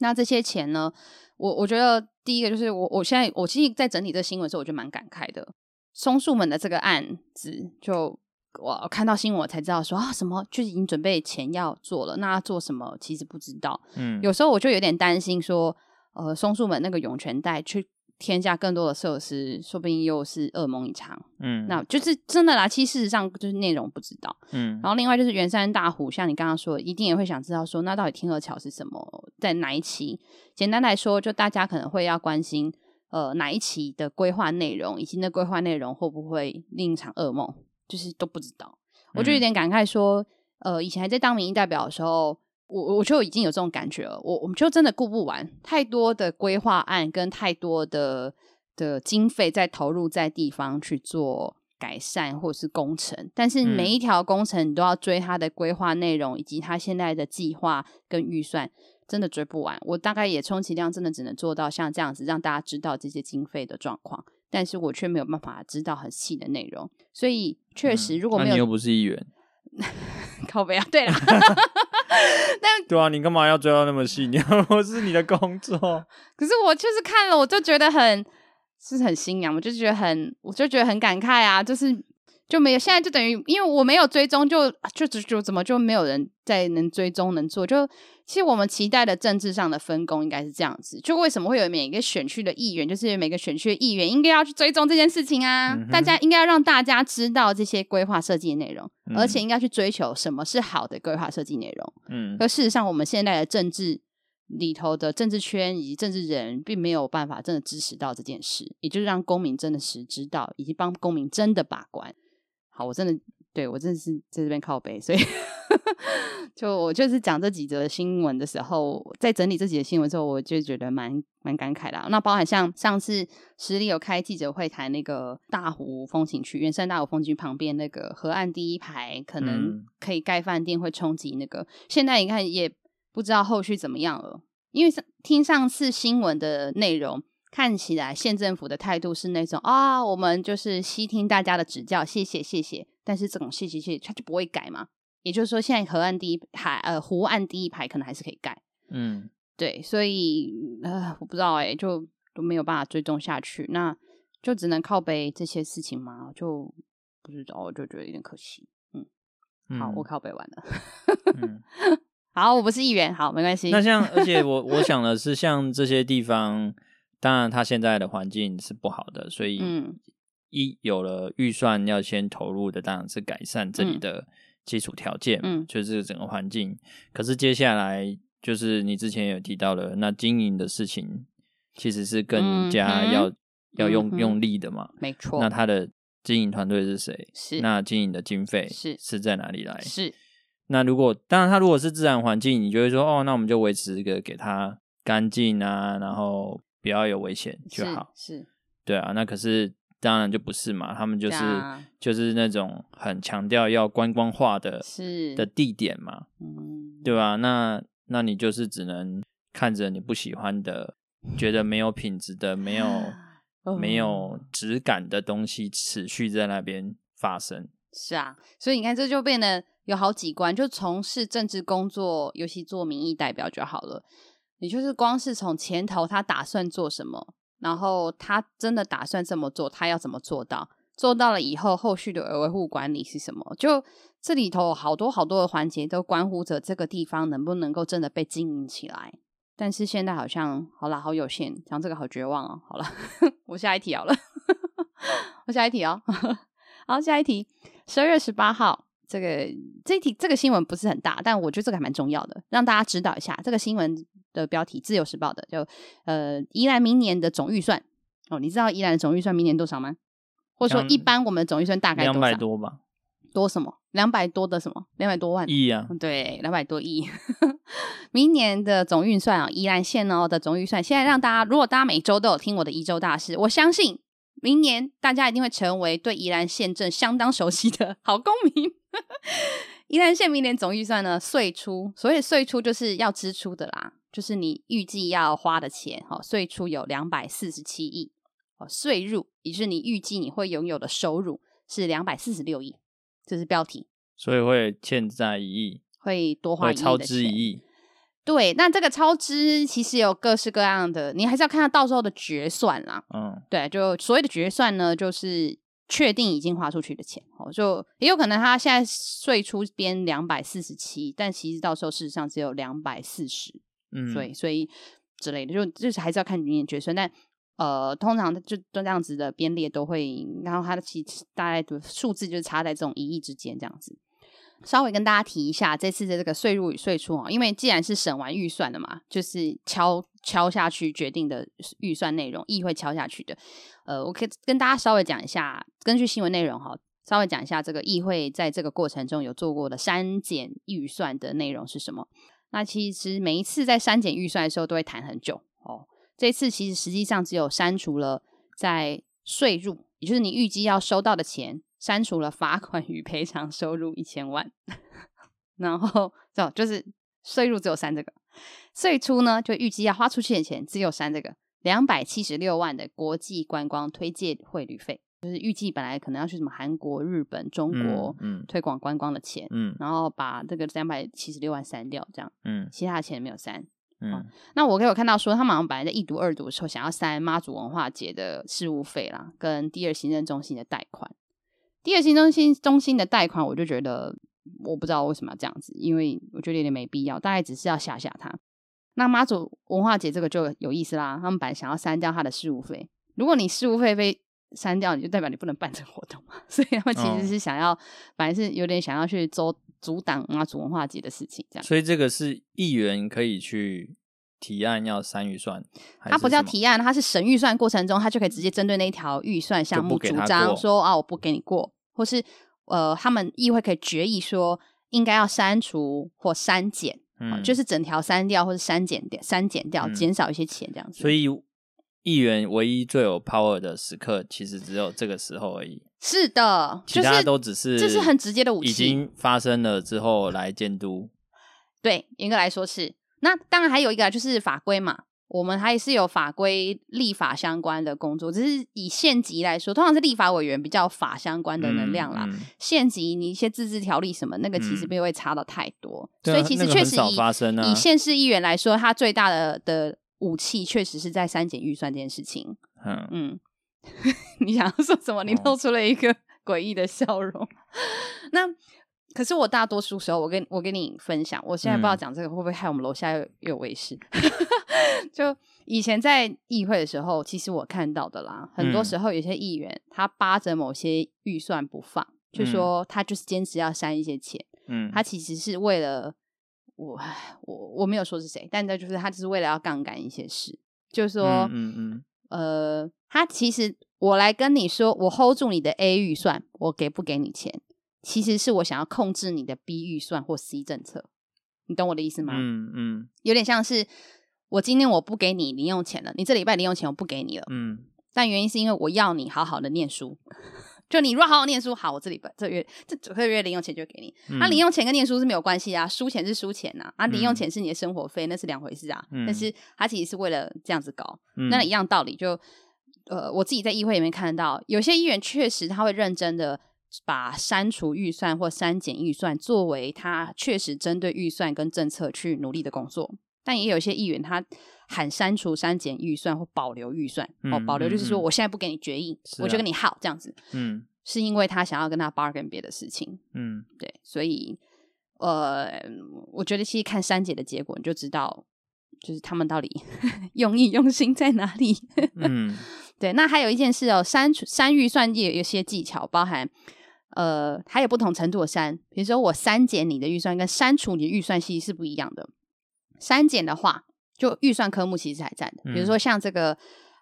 [0.00, 0.92] 那这些钱呢？
[1.38, 5.54] 我我觉得第一个就是我我现在我其实，在整理这个新闻的时候，我就蛮感慨的。
[5.94, 8.18] 松树们的这个案子就。
[8.58, 13.80] 我看到新闻我才知道说啊什么就已经准备钱要做了，那要做什么其实不知道。
[13.94, 15.76] 嗯，有时候我就有点担心说，
[16.14, 21.22] 呃，松树门那个涌泉带去添加更多的设施，说不定又是噩梦一场。
[21.38, 22.68] 嗯，那就是真的啦。
[22.68, 24.36] 其实事实上就是内容不知道。
[24.50, 30.20] 嗯，然后另外就是圆山大湖，像你刚刚说，一定也会想知道说，那到底天鹅桥是什么，在哪一期？
[30.54, 32.70] 简单来说，就大家可能会要关心，
[33.08, 37.54] 呃，哪一期的规划内容，以及那规划内容会不会另一场噩梦。
[37.90, 38.78] 就是都不知道，
[39.14, 40.24] 我就有点感慨说，
[40.60, 44.20] 嗯、呃，以前还在当民意代表的时候，我我就已经有这种感觉了。
[44.22, 48.32] 我我们就真的顾不完太多的规划案，跟太多的
[48.76, 58.70] 的经费在投入在地方去做改善或者是工程，但是每一条工程你都要追它的规划内容以及它现在的计划跟预算，
[59.08, 59.76] 真的追不完。
[59.82, 64.24] 我大概也充其量真的只能做到像这样子，让大家知道这些经费的状况。
[64.50, 69.26] 但是我却没有办法知道很细的内容，所以确实如果没有，嗯、你又不是议员，
[70.48, 71.12] 靠北啊，对了
[72.60, 74.26] 但对啊，你干嘛要追到那么细？
[74.26, 75.78] 你要我是你的工作，
[76.36, 78.24] 可是我就是看了，我就觉得很
[78.80, 82.04] 是很心痒，我就觉得很，我就觉得很感慨啊，就是。
[82.50, 87.64] 就没有，现在就等于，因为我没有追踪，就就就就怎么就没有人在能追踪能做？
[87.64, 87.88] 就
[88.30, 91.00] 其实我们期待的政治上的分工应该是这样子。
[91.00, 95.74] 就为什么会有每一个选区的议员，就是每个选区的议员应该要去追踪这件事情啊？
[95.74, 101.92] 嗯、大家应该要让大家知道这些规划设计的内容，嗯、而且应该去追求什么是好的规划设计内容。
[102.08, 104.00] 嗯，而事实上，我们现在的政治
[104.46, 112.14] 里头的政治圈以及政治人，并没有办法真的支持到这件事，也就是让公民真的实知道，以及帮公民真的把关。
[112.68, 113.20] 好我真的
[113.52, 115.18] 对我真的是在这边靠背，所以
[116.54, 122.08] 就我就是讲这几则新闻的时候，在整理这几则新闻之后，我就觉得蛮蛮感慨的。
[122.10, 123.26] 那包含像上次
[123.58, 131.60] 十里有开记者会谈那个大湖风景区，原山大湖风景区旁边那个河岸第一排可能可以盖饭店，会冲击那个。
[131.60, 132.72] 嗯、现在你看也
[133.12, 134.40] 不知道后续怎么样了，
[134.72, 137.22] 因为听上次新闻的内容。
[137.52, 142.86] 看起来县政府的态度是那种啊，我们就是悉听大家的指教，谢谢谢谢。
[143.02, 144.86] 但是这种谢谢谢谢，他就不会改嘛。
[145.22, 148.62] 也就是说，现在河岸第一海呃湖岸第一排可能还是可以盖。
[148.90, 150.52] 嗯，对，所以
[150.82, 153.96] 呃我不知道哎、欸，就都没有办法追踪下去，那
[154.42, 156.30] 就只能靠背这些事情嘛。
[156.34, 156.72] 就
[157.22, 158.66] 不知道，我就觉得有点可惜。
[158.94, 160.64] 嗯，好，嗯、我靠背完了。
[161.40, 161.62] 嗯、
[162.32, 163.70] 好，我不是议员，好，没关系。
[163.70, 166.74] 那像，而且我我想的是，像这些地方，
[167.20, 169.62] 当然它现在的环境是不好的，所以
[170.48, 174.26] 一有了预算要先投入的，当然是改善这里的
[174.64, 176.78] 基础条件，嗯，就是整个环境。
[177.12, 181.26] 可是接下来就是你之前有提到了，那经营的事情
[181.74, 183.36] 其实是更加要、嗯、
[183.72, 185.40] 要用、嗯、用力的嘛，没错。
[185.40, 185.88] 那他的
[186.22, 187.28] 经营团队是谁？
[187.34, 189.80] 是那经营的经费是是在哪里来？
[189.80, 190.14] 是
[190.68, 198.12] 那如果当然，他如果是自然环境，你就会说哦，那我们就维持一个给他干净啊，然后不要有危险就好。
[198.14, 198.46] 是，是
[198.84, 199.10] 对啊。
[199.12, 201.38] 那可是当然就不是嘛，他们就是
[202.00, 207.36] 就是那种很强调要观光化的是的地点嘛，嗯，对吧？
[207.36, 210.96] 那那你就是只能看着你不喜欢的，
[211.36, 212.86] 觉得没有品质的，没有。
[213.78, 224.02] 没有质感的东西持续在那边发生，是啊，所以你看，这就变得有好几关，就从事政治工作，尤其做民意代表就好了。
[224.60, 230.68] 你就是光是从前头他打算做什么，然后他真的打算这么做，他要怎么做到？
[230.96, 233.54] 做到了以后，后续的维护管理是什么？
[233.58, 233.82] 就
[234.20, 239.14] 这里头好多好多的环节都关乎着这个地方能不能够真的被经营起来。
[239.56, 242.60] 但是现在好像好啦，好有限，讲这个好绝望哦。
[242.68, 242.84] 好了，
[243.46, 244.14] 我下一题好了，
[245.46, 246.02] 我下一题哦。
[246.86, 247.46] 好，下一题，
[247.86, 249.46] 十二月十八号，这个
[249.84, 253.38] 这一题这个新闻不是很大，但我觉得这个还蛮重要的，让大家知道一下。
[253.44, 253.94] 这个新闻
[254.32, 255.66] 的标题，《自由时报》的，就
[256.04, 257.82] 呃，宜兰明年的总预算
[258.28, 259.96] 哦，你知道宜兰的总预算明年多少吗？
[260.54, 262.20] 或者说，一般我们的总预算大概多少？
[262.20, 262.80] 两百多吧。
[263.32, 263.78] 多什么？
[263.92, 264.86] 两百多的什么？
[264.96, 265.86] 两百多万亿啊！
[266.00, 267.08] 对，两百多亿。
[268.10, 274.00] 明年的总预算啊，宜兰县哦的总预算，现在让大家，如果大家每周都有听我的宜周大事，我相信
[274.42, 278.72] 明年大家一定会成为对宜兰县政相当熟悉的好公民。
[279.86, 288.12] 宜兰县明年总预算呢，岁出，所以岁出就是要支出的啦，就是你预计要花的钱，哈，税出有两百四十七亿，
[288.58, 292.76] 哦，税入也就是你预计你会拥有的收入是两百四十六亿。
[293.26, 297.62] 这是标题，所以会欠债一亿，会多花一亿，超支一亿。
[298.24, 303.04] 对，那这个超支其实有各式各样的，你还是要看到到时候的决算啦。
[303.14, 305.56] 嗯，对，就所谓的决算呢，就是
[305.88, 313.60] 确定已经花出去的钱哦，就也有可能他现在税出编两百四十七，但其实到时候事实上只有两百四十，
[313.92, 314.68] 嗯，所以所以
[315.18, 317.10] 之类的，就就是还是要看明年决算，但。
[317.56, 323.98] 呃，通常就都这样子的编列都会，然后它的其大概的数字就是差在这种一亿之间这样子。
[324.64, 331.46] 稍微跟大家提一下，这次的这个税入与税出啊，因为既然是审完预算的嘛，就是敲敲下去决定的
[331.80, 333.36] 预算内容，议会敲下去的。
[333.84, 336.74] 呃，我可以跟大家稍微讲一下，根据新闻内容哈，
[337.06, 342.08] 稍微讲一下这个议会在这个过程中有做过的删减预算的内容是什么。
[342.50, 345.86] 那其实每一次在删减预算的时候，都会谈很久哦。
[346.16, 348.22] 这次其实实际上只有删除了
[348.56, 354.52] 在税入，也就是你预计要收到的钱，删除了罚款与赔偿收入一千万，
[355.56, 356.84] 然后就就是
[357.24, 358.12] 税入只有删这个，
[358.74, 373.64] 岁出呢就预计要花出去的钱只有删这个两百七十六万的国际观光推介汇旅费，就是预计本来可能要去什么韩国、日本、中国嗯推广观光的钱，嗯，嗯然后把这个三百七十六万删掉，这样，嗯，其他的钱没有删。
[374.00, 381.14] 嗯、哦，那我有看到说，他们好像本来在一读二读的时候，想要删妈祖文化节的事务费啦，跟第二行政中心的贷款。
[381.82, 384.16] 第二行政中心中心的贷款，我就觉得
[384.64, 388.34] 我不知道为什么要这样子，因为我觉得有点没必要，大概只是要吓吓他。
[388.94, 394.18] 那妈祖文化节这个就有意思啦，他们本来想要删掉他的事务费，如果你事务费被
[394.56, 397.78] 删掉，你就代表你不能办这个活动嘛， 所以他们其实是想要，哦、
[398.16, 401.64] 本来是有点想要去阻阻挡妈祖文化节的事情，这样。
[401.64, 403.94] 所以这个是议员可以去
[404.40, 405.62] 提案要删预算，
[406.00, 412.22] 他不叫提案，他是审预算过程中，他就可以直接针对那一条预算项目主张说啊，我不给你过，或是
[412.64, 414.58] 呃，他们议会可以决议说
[414.90, 421.00] 应该要删除或删减，嗯，就是整条删掉或者删减掉、删减掉，减少一些钱这样子。
[421.00, 421.28] 所以。
[422.02, 425.82] 议员唯一最有 power 的时刻，其实只有这个时候而已。
[426.00, 428.70] 是的，其他都只是这是很直接的武器。
[428.70, 431.10] 已经发生了之后来监督。
[431.82, 432.94] 对，严格来说是。
[433.20, 438.32] 那当然还有一个就是法规嘛，我们还是有法规立法相关的工作。
[438.32, 442.26] 只是以县级来说，通常是立法委员比较法相关的能量啦。
[442.58, 446.08] 县、嗯、级、嗯、你一些自治条例什么，那个其实不会差到太多。
[446.22, 449.98] 嗯、所以其实确实以、以县市议员来说，他最大的的。
[450.20, 452.56] 武器确实是在删减预算这件事情。
[452.86, 453.40] 嗯嗯，
[454.40, 455.22] 你想要说什么？
[455.24, 457.48] 你露出了一个 诡异的笑容。
[458.32, 458.48] 那
[459.12, 463.98] 可是我大多数时候，我跟我跟你分享，我现在不知道讲这个会不会害我们楼下又有卫士。
[465.12, 474.44] 就以前在议会的时候，其实我看到的啦，很多时候有些议员他扒着某些预算不放，就说他就是坚持要删一些钱。
[474.68, 476.14] 嗯，他其实是为了
[476.80, 476.98] 我，
[477.42, 480.58] 我我没有说是谁，但这就是他只是为了要杠杆一些事，
[480.90, 487.60] 就是说，嗯嗯，嗯，呃，他其实我来跟你说，我 hold 住你的 A 预算，我给不给你钱？
[488.02, 491.04] 其实是我想要控制你的 B 预算或 C 政策，
[491.66, 492.32] 你懂我的意思吗？
[492.34, 493.86] 嗯嗯，有点像是
[494.48, 500.16] 我今天我不给你零用钱了，你这礼拜零用钱我不给你了，嗯，但原因是因为我要你好好的念书，
[500.90, 504.12] 就你如果好好念书，好，我这礼拜这月这九个月零用钱就给你。
[504.28, 509.02] 那、嗯啊、零用钱跟念书是没有关系啊，书钱是书钱呐、啊，啊，零用钱是你的生活费，那是两回事啊。
[509.12, 512.38] 嗯、但是他其实是为了这样子搞，嗯、那一样道理就，
[513.06, 516.60] 呃，我自己在议会里面看到，有些议员确实他会认真的。
[517.04, 523.14] 把删除预算或删减预算作为他确实针对预算跟政策去努力的工作，
[523.44, 524.44] 但也有些议员他
[524.90, 527.28] 喊删除、删减预算或保留预算。
[527.44, 530.34] 嗯、哦，保留就是说我现在不给你决议，嗯、我就跟你耗这样子。
[530.52, 533.20] 嗯，是因为他想要跟他 bargain 别的事情。
[533.34, 534.58] 嗯，对，所以
[535.18, 535.80] 呃，
[536.32, 538.44] 我觉得其实看删减的结果，你就知道
[539.00, 539.70] 就是他们到底
[540.34, 541.76] 用意用心在哪里。
[542.16, 542.58] 嗯，
[542.98, 543.12] 对。
[543.12, 546.50] 那还有一件事哦，删除删预算也有一些技巧，包含。
[547.16, 552.30] 呃，还有不同程度的删，比如说我删减你的预算跟删除你的预算其实是不一样的。
[553.00, 553.84] 删减的话，
[554.20, 556.56] 就预算科目其实还在的，比如说像这个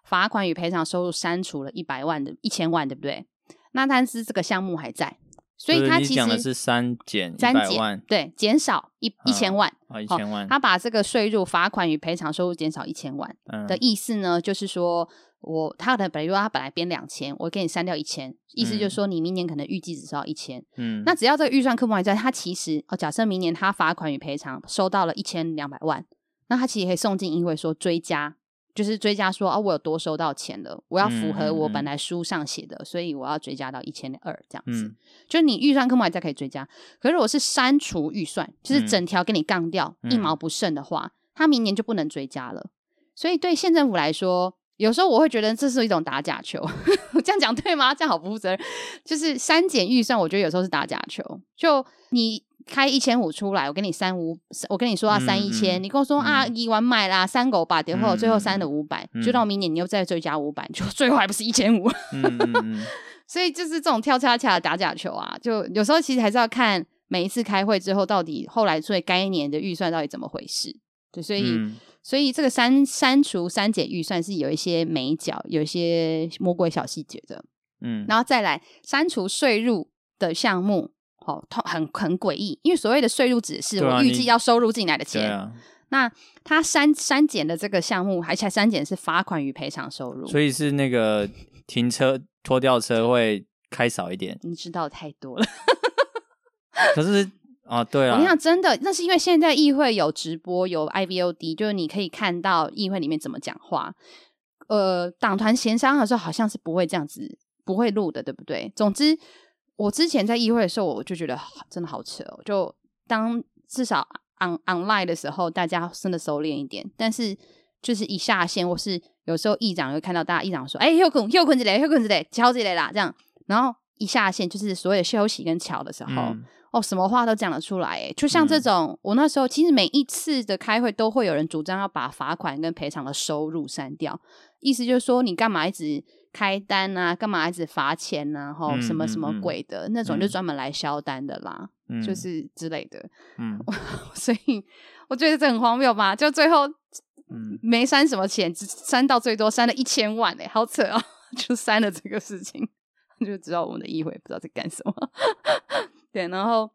[0.05, 3.27] 罚款与赔偿收入删除了一百万的一千万，对不对？
[3.73, 5.17] 那但是这个项目还在，
[5.57, 10.47] 所以它其实是删减一百万，对，减少一一千万啊，一千万。
[10.47, 13.35] 他把这个税入罚款与赔偿收入减少一千万
[13.67, 15.07] 的意思呢，就是说。
[15.41, 20.61] 我他的，比如说他本来编两千，我给你删掉一千，意思就是说你明年可能预计只收到一千。
[20.75, 26.03] 嗯，那只要这个预算科目还在，他其实哦，假设明年他罚款与赔偿收到了一千两百万，
[26.49, 28.35] 那他其实可以送进议会说追加，
[28.75, 34.83] 就是追加说啊，我有多收到钱了，我要符合我本来书上写的，嗯嗯嗯，所以我要追加到一千二这样子。
[34.85, 34.95] 嗯，
[35.27, 36.67] 就你预算科目还在可以追加，
[36.99, 42.69] 可是如果是删除预算，就是整条给你杠掉，嗯，一毛不剩的话，他明年就不能追加了。
[43.15, 44.55] 所以对县政府来说。
[44.79, 46.57] 有时候我会觉得这是一种打假球，
[47.11, 47.93] 我这样讲对吗？
[47.93, 48.59] 这样好不负责任。
[49.03, 51.21] 就是删减预算，我觉得有时候是打假球。
[51.53, 54.37] 就你开一千五出来，我给你三五，
[54.69, 61.89] 我跟你说要三一千，你跟我说、嗯、啊，一万买啦，三狗把点后，最后删了五百，就到明年你又再追加五百，就最后还不是一千五。
[63.27, 70.75] 所以就是这种跳恰恰打假球啊，就有时候其实还是要看每一次开会之后，到底后来所以该年的预算到底怎么回事。
[71.11, 71.43] 对，所以。
[71.45, 71.75] 嗯。
[72.01, 77.43] 所以这个删删除删减预算是有一些眉角，有一些魔鬼小细节的，
[77.81, 80.91] 嗯，然后再来删除税入的项目，
[81.29, 85.51] 哦，很很诡异，因为所谓的税入指是我预计要收入进来的钱，啊啊、
[85.89, 86.11] 那
[86.43, 91.29] 他删删减的这个项目，而且删减是罚款与赔偿收入，所以是那个
[91.67, 95.45] 停车拖吊车会开少一点，你知道太多了，
[96.95, 97.29] 可是。
[97.69, 98.17] 啊，对啊！
[98.17, 103.93] 你想，真的，那是因为现在议会有直播，有 IVOD，就是你可以看到议会里面怎么讲话。
[104.69, 108.73] 呃，党团协商的时候好像是不会这样子，不会录的，对不对？
[108.75, 109.15] 总之，
[109.79, 112.41] 我之前在议会的时候，我就觉得真的好扯哦。
[112.43, 112.75] 就
[113.07, 114.05] 当至少
[114.41, 117.37] on online 的时候，大家真的收敛一点，但是
[117.81, 123.15] 就是一下线，或是有时候议长会看到大家议长说：“哎，又困又困之类，又困之类，敲之类啦。”这样，
[123.47, 126.11] 然后一下线就是所有休息跟乔的时候。
[126.11, 134.21] 嗯哦，什么话都讲得出来，诶，就像这种，嗯、我那时候其实每一次的开会都会有人主张要把罚款跟赔偿的收入删掉，
[134.59, 143.59] 意思就是说你干嘛一直开单啊，干嘛一直罚钱啊，吼、嗯，什么什么鬼的、嗯、那种，就专门来销单的啦，嗯、就是之类的，嗯，
[144.13, 144.63] 所以
[145.07, 151.01] 我觉得这很荒谬吧，就最后，嗯，没删什么钱，只删到最多删了一千万，诶，好扯啊，
[151.35, 152.67] 就删了这个事情，
[153.25, 154.93] 就知道我们的议会不知道在干什么。
[156.13, 156.69] 对，然后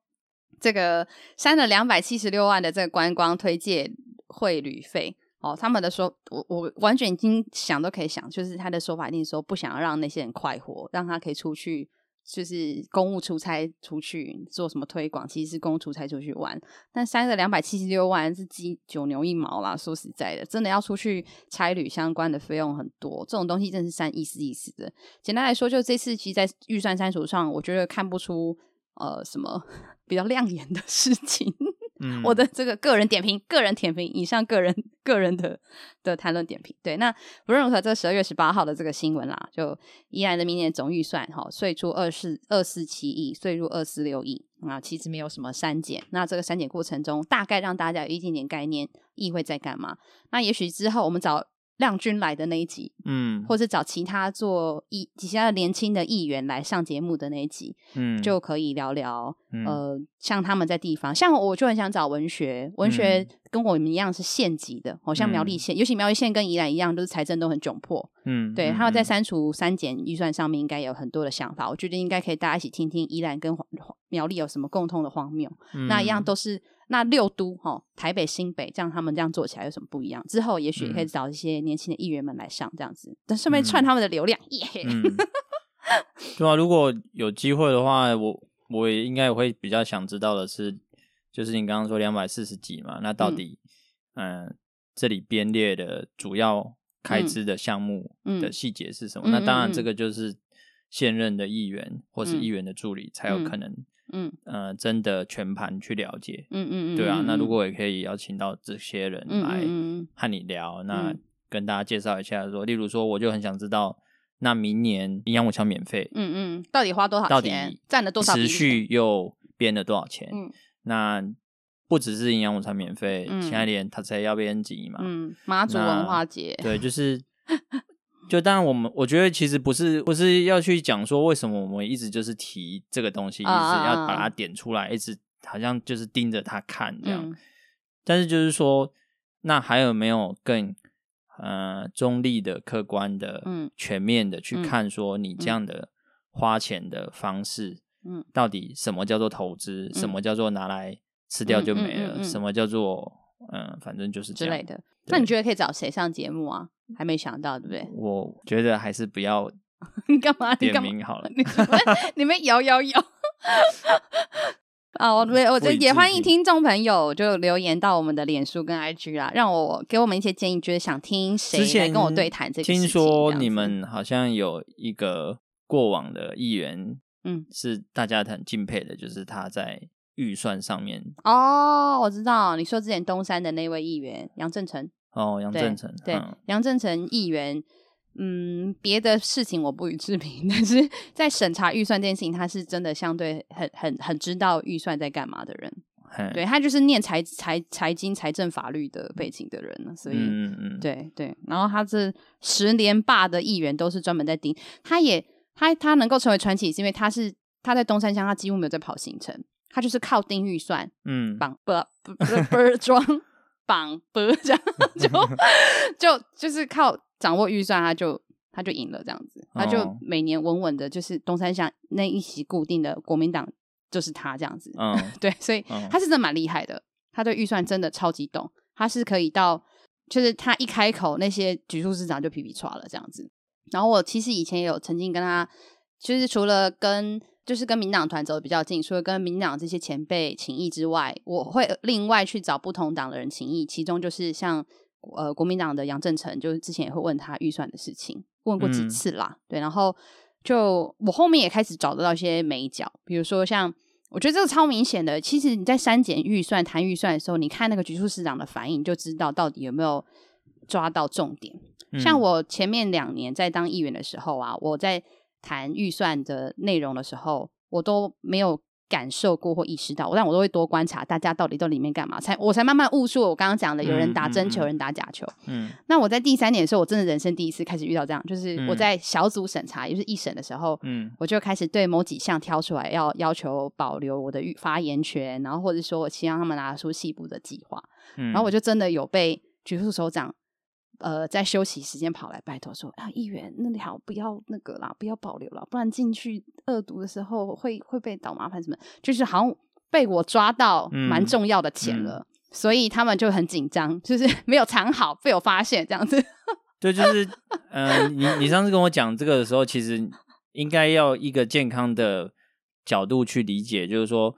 [0.60, 3.90] 这个删了两百七十六万的这个观光推介
[4.28, 11.86] 会旅费哦，他们的说，我我完全已经想都可以想，就是他的说法一定说不想要让那些人快活，让他可以出去，
[12.24, 16.58] 就是公务出差出去做什么推广，其实是公务出差出去玩。
[16.90, 24.90] 但删了两百七十六万是鸡九牛一毛啦，说实在的，真的要出去差旅相关的费用很多，这种东西真是删意思意思的。
[25.22, 28.58] 简单来说，就这次其实，在预算删除上，我觉得看不出。
[28.96, 29.60] 呃，什么
[30.06, 31.52] 比较亮眼的事情？
[32.00, 35.58] 嗯、我的这个个人点评，个人点评，以上个人个人的
[36.02, 36.74] 的谈论点评。
[36.82, 37.12] 对，那
[37.46, 39.78] 不论如何，这十二月十八号的这个新闻啦，就
[40.10, 46.02] 依然的明年总预算哈，税出二四二四七亿，税入二四六亿啊，其实没有什么删减。
[46.10, 49.96] 那这个删减过程中，大概让大家有一点点概念，议会在干嘛？
[50.30, 51.46] 那也许之后我们找。
[51.76, 73.56] 亮君来的那一集，嗯，或是找其他做议其他的年轻的议员来上节目的那一集，嗯，就可以聊聊，嗯、呃，像他们在地方，像我就很想找文学，文学跟我们一样是县级的，好、嗯、像苗栗县，尤其苗栗县跟宜兰一样，都是财政都很窘迫，嗯，对，他们在删除删减预算上面应该有很多的想法，我觉得应该可以大家一起听听宜兰跟
[74.10, 76.62] 苗栗有什么共通的荒谬，嗯、那一样都是。
[76.88, 80.24] 那六都哈，台北、新北，这样他们这样做起来有什么不一样？
[80.28, 84.66] 之后也许也可以找一些年轻的议员们来上这样子，但顺便串他们的流量耶。
[86.38, 90.78] 对啊，如果有机会的话，我我也应该也会比较想知道的是，
[91.30, 93.58] 就是你刚刚说两百四十几嘛，那到底
[94.14, 94.54] 嗯、呃、
[94.94, 99.28] 这里编列的主要开支的项目的细节是什么？
[99.28, 100.36] 嗯、那当然这个就是
[100.88, 103.74] 现任的议员或是议员的助理才有可能。
[104.12, 109.64] 嗯呃，真的全盘去了解，嗯嗯嗯，对啊，那如果也可以邀请到这些人来
[110.14, 111.14] 和你聊，那
[111.48, 113.96] 跟大家介绍一下说，说例如说，我就很想知道，
[114.40, 117.30] 那明年营养午餐免费，嗯嗯，到底花多少钱？
[117.30, 118.34] 到底占了多少？
[118.34, 120.28] 持续又编了多少钱？
[120.32, 120.50] 嗯，
[120.82, 121.22] 那
[121.88, 127.20] 不只是营养午餐免费，嗯、现在连他才要编辑嘛，嗯，妈祖文化节，对，就是。
[128.28, 137.22] 就当然，我们我觉得其实不是不是要去讲说为什么我们一直就是提这个东西，一直要把它点出来，一直好像就是盯着它看这样。
[137.28, 137.36] 嗯、
[138.02, 138.92] 但是就是说，
[139.42, 140.74] 那还有没有更
[141.38, 145.90] 呃中立的、客观的、嗯、全面的去看说你这样的
[146.30, 149.90] 花钱的方式，嗯，到底什么叫做投资？
[149.92, 150.98] 嗯、什么叫做拿来
[151.28, 152.24] 吃掉就没了？
[152.24, 153.12] 什么叫做
[153.52, 154.82] 嗯、呃，反正就是这样之类的。
[155.06, 156.70] 那你觉得可以找谁上节目啊？
[156.96, 157.88] 还没想到，对不对？
[157.94, 159.50] 我觉得还是不要。
[160.08, 160.54] 你干嘛？
[160.54, 161.28] 点名好了。
[162.16, 163.04] 你们摇摇摇。
[164.94, 172.80] 啊，我我觉得也欢迎听众朋友就留言到我们的脸书跟 IG 啦，让我给我们一些建议，觉得想听谁来跟我对谈这个事情。
[172.80, 179.82] 听说你们好像有一个过往的议员，嗯，是大家很敬佩的，就是他在
[180.14, 181.02] 预算上面。
[181.24, 184.88] 哦，我知道，你说之前东山的那位议员杨正成。
[185.14, 187.62] 哦，杨振成，对，杨振成议员，
[188.16, 195.72] 嗯，别的事情我不予置评， 但是在审查预算这件事情，他是真的相对很很很知道预算在干嘛的人，
[196.10, 213.00] 嘿对，他就是念财财财经财政法律的背景的人，所以，嗯嗯，对对，然后他这十连霸的议员都是专门在盯，他也他他能够成为传奇，是因为他是他在东山乡，他几乎没有在跑行程，他就是靠盯预算，嗯，绑不不不不装。
[213.66, 214.60] 绑不这样
[214.98, 215.08] 就
[215.98, 218.20] 就就是靠掌握预算，他就
[218.52, 223.48] 他就赢了这样子，他就每年稳稳的，就是东山乡那一席固定的国民党
[223.90, 229.62] 就是他这样子，嗯， 对，所以他是真的蛮厉害的，他对预算真的超级懂，他是可以到
[230.08, 233.30] 就是他一开口，那些局处市长就皮皮剉了这样子。
[233.72, 235.48] 然后我其实以前也有曾经跟他，
[235.98, 237.20] 就是除了跟。
[237.46, 243.66] 就是跟民党团走的比较近，除了跟民党这些前辈请益之外，我会另外去找不同党的人请益。
[243.66, 244.64] 其中就是像
[245.14, 249.36] 呃国民党的杨正成，就是之前也会问他预算的事情，问过几次啦。
[249.36, 249.94] 嗯、对，然后
[250.42, 253.70] 就我后面也开始找得到一些眉角，比如说像
[254.08, 260.02] 我觉得这个超明显的，其实你在删减预算、谈预算的时候，你看那个局处市长的反应，就知道到底有没有
[260.66, 261.54] 抓到重点。
[261.92, 265.02] 嗯、像我前面两年在当议员的时候啊，我在。
[265.44, 275.26] 谈预算的内容的时候，我都没有感受过或意识到，但我都会多观察大家到底在里面干嘛，才我才慢慢悟出我刚刚讲的，有人打真球，有人打假球。
[275.46, 287.82] 嗯，那我在第三年的时候，我真的人生第一次开始遇到这样，就是我在小组审查，也就是一审的时候，嗯，我就开始对某几项挑出来，要要求保留我的发言权，然后或者说我希望他们拿出细部的计划，
[288.16, 290.34] 嗯，然后我就真的有被局处首长。
[290.98, 298.76] 呃，在休息时间跑来拜托说啊，议员那里好，不要那个啦，不要保留了，不然进去恶毒的时候会会被倒麻烦什么？
[299.02, 299.56] 就是好像
[299.90, 306.22] 被我抓到蛮重要的钱了，嗯嗯、所以他们就很紧张，就是 没有藏好，被我发现这样子。
[306.80, 307.28] 对，就是
[307.70, 310.08] 呃，你你上次跟我讲这个的时候，其实
[310.52, 312.32] 应该要一个健康的
[312.84, 314.34] 角度去理解，就是说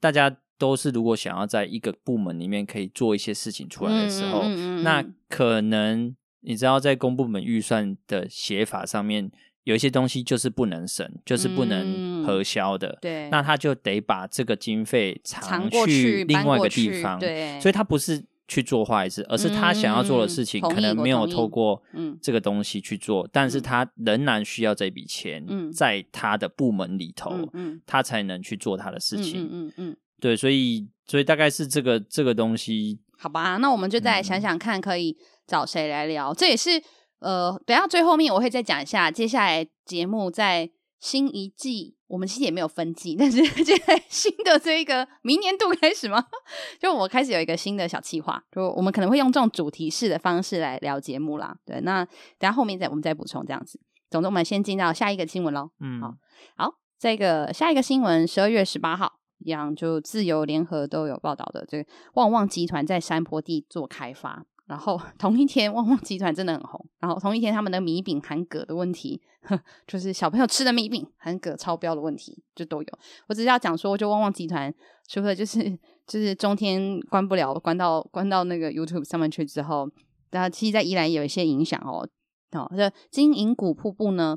[0.00, 0.36] 大家。
[0.58, 9.30] 都是如果想要在一个部门里面可以做一些事情出来的时候，嗯嗯嗯、那可能你知道在公部门预算的写法上面
[9.64, 12.88] 有一些东西就是不能省，就是不能核销的。
[12.88, 17.18] 嗯、对，那他就得把这个经费藏去另外一个地方。
[17.18, 21.82] 对，所以他不是去做坏事，而是他想要做的事情可能没有透过
[22.22, 27.46] 这个东西去做，但是他仍然需要这笔钱，在他的部门里头，
[27.84, 29.42] 他才能去做他的事情。
[29.42, 33.00] 嗯嗯嗯，对，所以所以大概是这个这个东西。
[33.18, 35.16] 好吧，那我们就再来想想看，可以
[35.46, 36.32] 找谁来聊？
[36.34, 36.82] 这也是。
[37.20, 46.24] 呃，等下最后面我会再讲一下，接下来节目在新一季，我们其实也没有分季，但是 现在新的这一个明年度开始吗？
[46.78, 51.56] 就我开始有一个新的小计划，就我们可能会用这种主题式的方式来聊节目啦。
[51.66, 52.04] 对，那
[52.38, 53.80] 等下后面再我们再补充这样子。
[54.08, 55.70] 总之，我们先进到下一个新闻喽。
[55.80, 56.14] 嗯，好，
[56.56, 64.44] 好，这个下一个新闻，十二月十八号一样，就自由联合都有报道的，这个旺旺集团在山坡地做开发。
[64.66, 66.86] 然后 同一天，旺旺集团真的很红。
[67.00, 69.20] 然后同一天，他们的米饼含铬的问题，
[69.86, 72.88] 就是小朋友吃的米饼含铬超标的问题，就都有。
[73.28, 74.72] 我只是要讲说，就旺旺集团
[75.08, 75.70] 除了就是
[76.06, 79.88] 就是中天关不了，关到关到那个 YouTube 上面去之后，
[80.30, 82.06] 然后其实在宜兰有一些影响哦。
[82.52, 84.36] 哦，这金银谷瀑布呢，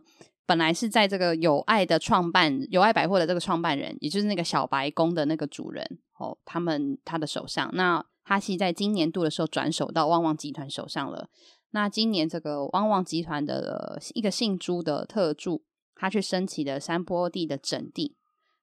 [0.51, 8.05] 本来是在这个友爱的创办友爱百货的这个创办人，也就是那个小白宫的那个主人哦，他们他的手上那。
[8.23, 11.27] 他其实在今年度的时候转手到旺旺集团手上了。
[11.71, 15.63] 那今年这个旺旺集团的一个姓朱的特助，
[15.95, 18.15] 他去申请了山坡地的整地。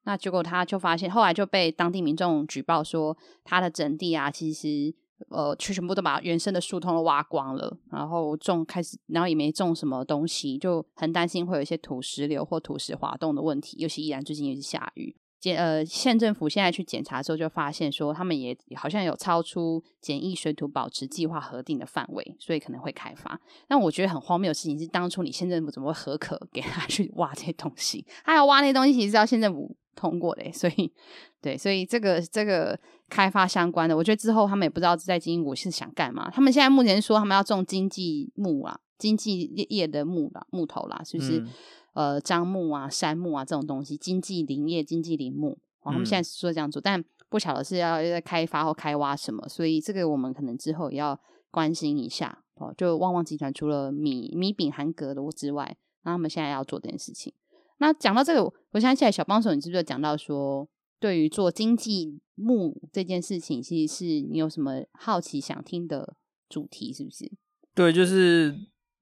[0.04, 4.94] 那结果他就发现，后来就被当地民众举报说，他的整地啊，其实
[5.30, 13.76] 呃，去全部都把原生的树通都挖光了，然后种开始，然后也没种什么东西，就很担心会有一些土石流或土石滑动的问题。
[13.78, 15.16] 尤其依然最近也是下雨。
[15.40, 23.40] 检呃，县政府现在去检查之后，就发现说他们也好像有超出简易水土保持计划核定的范围，所以可能会开发。
[23.68, 28.04] 但我觉得很荒谬的事情是，当初你县政府怎么会核可给他去挖这些东西？
[28.24, 30.50] 他要挖那些东西，其实是要县政府通过的。
[30.54, 30.92] 所以，
[31.40, 32.78] 对，所以这个这个
[33.08, 36.30] 开发相关的，我觉得之后他们也不知道在金银谷是想干嘛。
[36.30, 41.40] 他们现在目前说他们要种经济木啊，经济业的木啦，木头啦，是不是？
[41.40, 41.48] 嗯
[41.94, 51.18] 呃，樟木啊、杉木啊这种东西，经济林业、经济林木，哦，他们现在是说这样做，嗯、但不晓得是要在开发或开挖什么，所以这个我们可能之后也要
[51.50, 52.72] 关心一下哦。
[52.76, 57.34] 就旺旺集团除了米米饼含格的之外，那他们现在要做这件事情。
[57.78, 60.68] 那讲到这个，我想起来小帮手，你是不是有讲到说，
[61.00, 66.16] 对于做经济木这件事情，其实是你有什么好奇想听的
[66.48, 67.32] 主题，是不是？
[67.74, 68.54] 对，就是。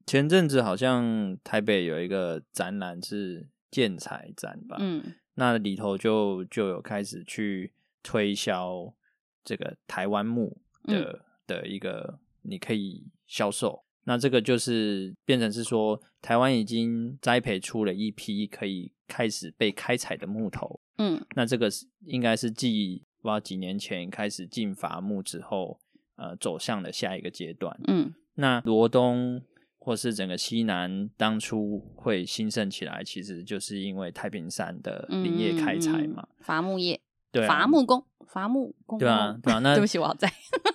[0.08, 5.02] 前阵子好像台北有一个展览是建材展吧，嗯，
[5.34, 7.72] 那里头就就有开始去
[8.04, 8.94] 推销
[9.42, 25.78] 这个台湾木的、嗯、的一个你可以销售，那这个就是变成是说台湾已经栽培出了一批可以开始被开采的木头，嗯，那这个是应该是继不知道几年前开始禁伐木之后，
[26.16, 29.42] 呃，走向了下一个阶段，嗯，那罗东。
[29.78, 37.00] 或是整个西南当初会兴盛起来，其实就是因为太平山的林业开采嘛，伐木业，
[37.30, 39.60] 对、啊，伐木工，伐木工，对啊，对啊。
[39.60, 40.28] 那对不起，我好在。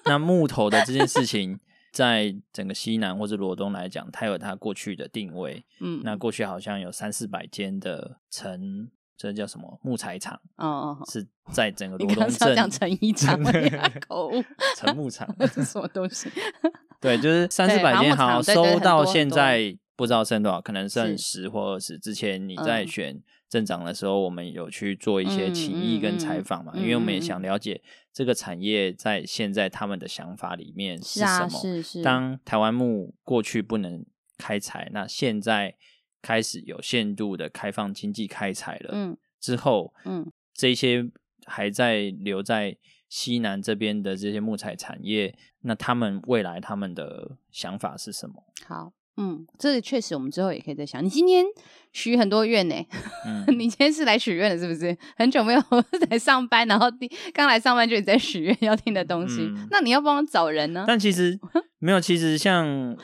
[0.06, 1.60] 那木头的这件事情，
[1.92, 5.64] 在整个西南或者罗东来讲，它有它过去的定位。
[5.80, 10.40] 嗯，那过去好像有三四百间的城，这叫什么木材厂？
[10.56, 13.38] 哦哦，是在整个罗东镇讲成衣厂，
[14.08, 14.44] 口误，
[14.78, 16.30] 成木厂 是什么东西？
[17.02, 21.98] 对，就是三四百间，好收到现在不知道剩多少，可能剩十或二十。
[21.98, 23.22] 之前你在选
[23.52, 27.80] 镇长的时候，我们有去做一些起义跟采访嘛，因为我们也想了解
[28.12, 31.50] 这个产业在现在他们的想法里面是什么。
[31.50, 32.02] 是是。
[32.02, 34.06] 当台湾木过去不能
[34.38, 35.76] 开采，那现在
[36.22, 38.92] 开始有限度的开放经济开采了。
[38.94, 39.18] 嗯。
[39.40, 41.12] 之后，嗯，这些
[41.46, 42.78] 还在留在。
[43.12, 48.42] 西南这边的这些木材产业，那他们未来他们的想法是什么？
[48.66, 51.04] 好，嗯，这个确实我们之后也可以再想。
[51.04, 51.46] 你今天
[51.92, 52.76] 许很多愿呢，
[53.26, 54.98] 嗯、 你今天是来许愿的，是不是？
[55.18, 55.62] 很久没有
[56.10, 56.88] 来上班，然后
[57.34, 60.86] 刚来上班就在许愿要听的东西，嗯、那你要帮我找人呢？
[60.88, 61.40] 但其 实
[61.80, 62.98] 没有，其实像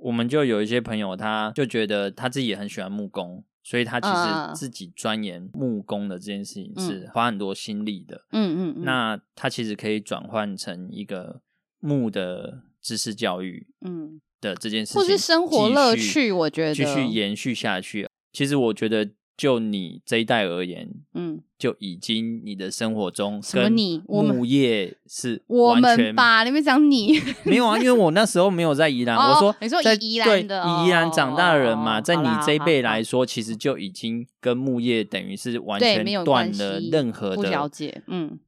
[0.00, 3.44] 我们就有一些朋友，他就觉得他自己也很喜欢木工。
[3.64, 8.24] 所以他其实自己钻研木工的这件事情是花很多心力的。
[8.32, 11.40] 嗯嗯，嗯，那他其实可以转换成一个
[11.78, 18.06] 木的知识教育，嗯的这件事情，或是生活乐趣，我觉得继续延续下去。
[18.30, 26.44] 其实我觉得就你这一代而言，嗯，就已经你的生活中什么你牧业是我们 吧？
[26.44, 27.78] 你们讲你 没有啊？
[27.78, 38.38] 因为我那时候没有在宜兰，我说你说在宜兰的，宜兰长大的人嘛，在你这一辈来说，其实就已经跟木业等于是完全断了任何的不了解，嗯，